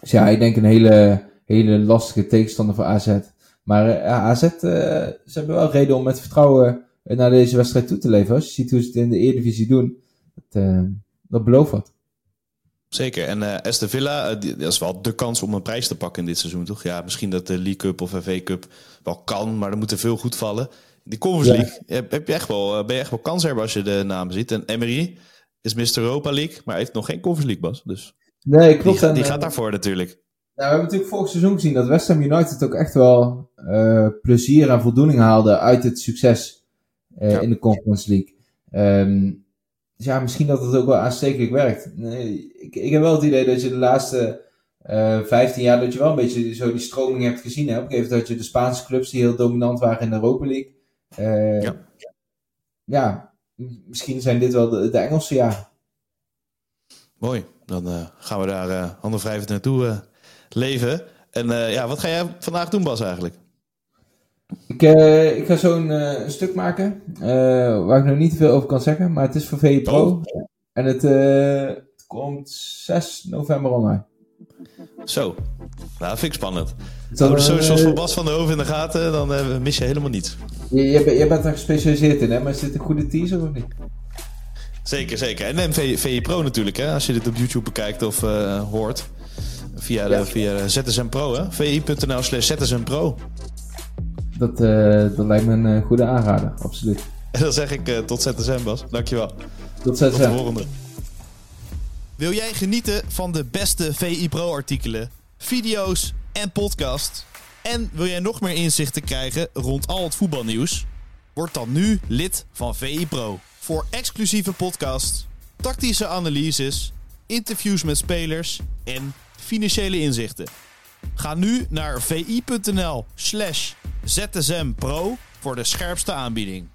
dus 0.00 0.10
ja, 0.10 0.28
ik 0.28 0.38
denk 0.38 0.56
een 0.56 0.64
hele, 0.64 1.22
hele 1.44 1.78
lastige 1.78 2.26
tegenstander 2.26 2.74
voor 2.74 2.84
AZ. 2.84 3.18
Maar 3.62 4.02
AZ, 4.02 4.40
ze 4.40 5.18
hebben 5.32 5.54
wel 5.54 5.70
reden 5.70 5.96
om 5.96 6.02
met 6.02 6.20
vertrouwen 6.20 6.84
naar 7.02 7.30
deze 7.30 7.56
wedstrijd 7.56 7.86
toe 7.86 7.98
te 7.98 8.10
leven. 8.10 8.34
Als 8.34 8.44
je 8.46 8.52
ziet 8.52 8.70
hoe 8.70 8.80
ze 8.80 8.86
het 8.86 8.96
in 8.96 9.10
de 9.10 9.18
Eredivisie 9.18 9.66
doen, 9.66 9.96
dat, 10.34 10.62
dat 11.22 11.44
belooft 11.44 11.70
wat. 11.70 11.93
Zeker. 12.94 13.26
En 13.26 13.38
uh, 13.38 13.56
Aston 13.56 13.88
Villa, 13.88 14.30
uh, 14.30 14.40
dat 14.58 14.72
is 14.72 14.78
wel 14.78 15.02
de 15.02 15.14
kans 15.14 15.42
om 15.42 15.54
een 15.54 15.62
prijs 15.62 15.88
te 15.88 15.96
pakken 15.96 16.22
in 16.22 16.28
dit 16.28 16.38
seizoen, 16.38 16.64
toch? 16.64 16.82
Ja, 16.82 17.00
misschien 17.00 17.30
dat 17.30 17.46
de 17.46 17.54
League 17.54 17.76
Cup 17.76 18.00
of 18.00 18.10
FA 18.10 18.42
Cup 18.44 18.66
wel 19.02 19.16
kan, 19.16 19.58
maar 19.58 19.70
er 19.70 19.76
moet 19.76 19.90
er 19.90 19.98
veel 19.98 20.16
goed 20.16 20.36
vallen. 20.36 20.68
Die 21.04 21.18
Conference 21.18 21.52
League 21.52 21.78
heb, 21.86 22.10
heb, 22.10 22.26
je 22.26 22.34
echt 22.34 22.48
wel, 22.48 22.78
eh, 22.78 22.86
ben 22.86 22.94
je 22.94 23.00
echt 23.00 23.10
wel 23.10 23.18
kans 23.18 23.42
hebben 23.42 23.62
als 23.62 23.72
je 23.72 23.82
de 23.82 24.02
namen 24.06 24.34
ziet. 24.34 24.52
En 24.52 24.62
Emery 24.66 25.18
is 25.60 25.74
Mr. 25.74 25.98
Europa 25.98 26.32
League, 26.32 26.56
maar 26.64 26.76
heeft 26.76 26.92
nog 26.92 27.06
geen 27.06 27.20
Conference 27.20 27.52
League, 27.52 27.70
Bas. 27.70 27.82
Dus 27.84 28.14
nee, 28.42 28.76
klopt. 28.76 29.00
Die, 29.00 29.12
die 29.12 29.24
gaat 29.24 29.40
daarvoor 29.40 29.70
natuurlijk. 29.70 30.08
Nou, 30.08 30.18
we 30.54 30.62
hebben 30.62 30.82
natuurlijk 30.82 31.10
vorig 31.10 31.28
seizoen 31.28 31.54
gezien 31.54 31.72
dat 31.72 31.86
West 31.86 32.08
Ham 32.08 32.22
United 32.22 32.64
ook 32.64 32.74
echt 32.74 32.94
wel 32.94 33.50
plezier 34.22 34.70
en 34.70 34.80
voldoening 34.80 35.18
haalde 35.18 35.58
uit 35.58 35.84
het 35.84 35.98
succes 35.98 36.64
in 37.18 37.50
de 37.50 37.58
Conference 37.58 38.08
League. 38.08 38.34
Um, 39.00 39.43
ja, 39.96 40.20
misschien 40.20 40.46
dat 40.46 40.62
het 40.62 40.74
ook 40.74 40.86
wel 40.86 40.96
aanstekelijk 40.96 41.50
werkt. 41.50 41.96
Nee, 41.96 42.52
ik, 42.58 42.74
ik 42.74 42.92
heb 42.92 43.00
wel 43.00 43.14
het 43.14 43.22
idee 43.22 43.44
dat 43.44 43.62
je 43.62 43.68
de 43.68 43.76
laatste 43.76 44.42
uh, 44.86 45.18
eh, 45.18 45.24
15 45.24 45.62
jaar 45.62 45.80
dat 45.80 45.92
je 45.92 45.98
wel 45.98 46.10
een 46.10 46.16
beetje 46.16 46.54
zo 46.54 46.70
die 46.70 46.80
stroming 46.80 47.22
hebt 47.22 47.40
gezien. 47.40 47.68
Hè? 47.68 47.76
Op 47.76 47.84
een 47.84 47.90
gegeven 47.90 48.10
moment 48.10 48.28
had 48.28 48.36
je 48.36 48.42
de 48.42 48.48
Spaanse 48.48 48.84
clubs 48.84 49.10
die 49.10 49.20
heel 49.20 49.36
dominant 49.36 49.80
waren 49.80 50.00
in 50.00 50.10
de 50.10 50.16
Europa 50.16 50.46
League. 50.46 50.72
Uh, 51.18 51.62
ja. 51.62 51.76
ja, 52.84 53.34
misschien 53.86 54.20
zijn 54.20 54.38
dit 54.38 54.52
wel 54.52 54.68
de, 54.68 54.90
de 54.90 54.98
Engelse 54.98 55.34
jaren. 55.34 55.68
Mooi. 57.18 57.44
Dan 57.64 57.88
uh, 57.88 58.06
gaan 58.18 58.40
we 58.40 58.46
daar 58.46 58.96
handen 59.00 59.44
naartoe 59.48 60.02
leven. 60.48 61.02
En 61.30 61.46
ja, 61.46 61.88
wat 61.88 61.98
ga 61.98 62.08
jij 62.08 62.36
vandaag 62.38 62.68
doen, 62.68 62.82
Bas, 62.82 63.00
eigenlijk? 63.00 63.34
Ik, 64.66 64.82
ik 65.36 65.46
ga 65.46 65.56
zo'n 65.56 65.88
een 65.88 66.30
stuk 66.30 66.54
maken 66.54 67.02
waar 67.86 67.98
ik 67.98 68.04
nog 68.04 68.16
niet 68.16 68.36
veel 68.36 68.50
over 68.50 68.68
kan 68.68 68.80
zeggen, 68.80 69.12
maar 69.12 69.26
het 69.26 69.34
is 69.34 69.48
voor 69.48 69.58
VE 69.58 69.80
Pro. 69.80 70.06
Oh. 70.06 70.22
En 70.72 70.84
het, 70.84 71.02
het 71.02 72.04
komt 72.06 72.50
6 72.50 73.26
november 73.30 73.70
online. 73.70 74.04
Zo, 75.04 75.34
nou, 75.98 76.18
vind 76.18 76.32
ik 76.32 76.38
spannend. 76.38 76.74
Hou 77.16 77.34
de 77.34 77.40
socials 77.40 77.80
van 77.80 77.94
Bas 77.94 78.14
van 78.14 78.24
der 78.24 78.34
Hoven 78.34 78.52
in 78.52 78.58
de 78.58 78.64
gaten, 78.64 79.12
dan 79.12 79.62
mis 79.62 79.78
je 79.78 79.84
helemaal 79.84 80.10
niets. 80.10 80.36
Je, 80.70 80.82
je, 80.82 81.10
je, 81.18 81.26
bent 81.26 81.44
er 81.44 81.52
gespecialiseerd 81.52 82.20
in, 82.20 82.30
hè? 82.30 82.40
maar 82.40 82.52
is 82.52 82.60
dit 82.60 82.74
een 82.74 82.80
goede 82.80 83.06
teaser 83.06 83.42
of 83.42 83.52
niet? 83.52 83.66
Zeker, 84.82 85.18
zeker. 85.18 85.46
En, 85.46 85.58
en 85.58 85.72
VE 85.98 86.20
Pro 86.22 86.42
natuurlijk, 86.42 86.76
hè? 86.76 86.92
als 86.92 87.06
je 87.06 87.12
dit 87.12 87.26
op 87.26 87.36
YouTube 87.36 87.64
bekijkt 87.64 88.02
of 88.02 88.22
uh, 88.22 88.62
hoort. 88.70 89.08
Via, 89.76 90.08
de, 90.08 90.14
ja. 90.14 90.24
via 90.24 90.68
ZSM 90.68 91.06
Pro, 91.06 91.34
hè? 91.34 91.42
vi.nl 91.50 92.22
slash 92.22 92.46
ZSM 92.46 92.82
Pro. 92.82 93.16
Dat, 94.38 94.60
uh, 94.60 95.16
dat 95.16 95.26
lijkt 95.26 95.46
me 95.46 95.52
een 95.52 95.82
goede 95.82 96.04
aanrader, 96.04 96.52
absoluut. 96.58 97.04
En 97.30 97.40
dan 97.40 97.52
zeg 97.52 97.70
ik 97.70 98.06
tot 98.06 98.22
ZSM, 98.22 98.62
Bas. 98.62 98.84
Dankjewel. 98.90 99.32
Tot 99.82 99.98
ZSM. 99.98 100.10
Tot 100.10 100.16
de 100.18 100.28
volgende. 100.28 100.64
Wil 102.16 102.32
jij 102.32 102.52
genieten 102.52 103.02
van 103.08 103.32
de 103.32 103.44
beste 103.44 103.94
VI 103.94 104.28
Pro 104.28 104.52
artikelen, 104.52 105.10
video's 105.38 106.14
en 106.32 106.50
podcast? 106.50 107.26
En 107.62 107.90
wil 107.92 108.06
jij 108.06 108.20
nog 108.20 108.40
meer 108.40 108.54
inzichten 108.54 109.04
krijgen 109.04 109.48
rond 109.52 109.86
al 109.86 110.04
het 110.04 110.14
voetbalnieuws? 110.14 110.86
Word 111.32 111.54
dan 111.54 111.72
nu 111.72 112.00
lid 112.06 112.46
van 112.52 112.74
VI 112.74 113.06
Pro. 113.06 113.38
Voor 113.58 113.86
exclusieve 113.90 114.52
podcasts, 114.52 115.26
tactische 115.56 116.06
analyses, 116.06 116.92
interviews 117.26 117.84
met 117.84 117.96
spelers 117.96 118.60
en 118.84 119.12
financiële 119.36 120.00
inzichten. 120.00 120.46
Ga 121.14 121.34
nu 121.34 121.66
naar 121.68 122.02
vi.nl 122.02 123.04
slash 124.04 124.28
zsmpro 124.32 125.16
voor 125.40 125.56
de 125.56 125.64
scherpste 125.64 126.12
aanbieding. 126.12 126.73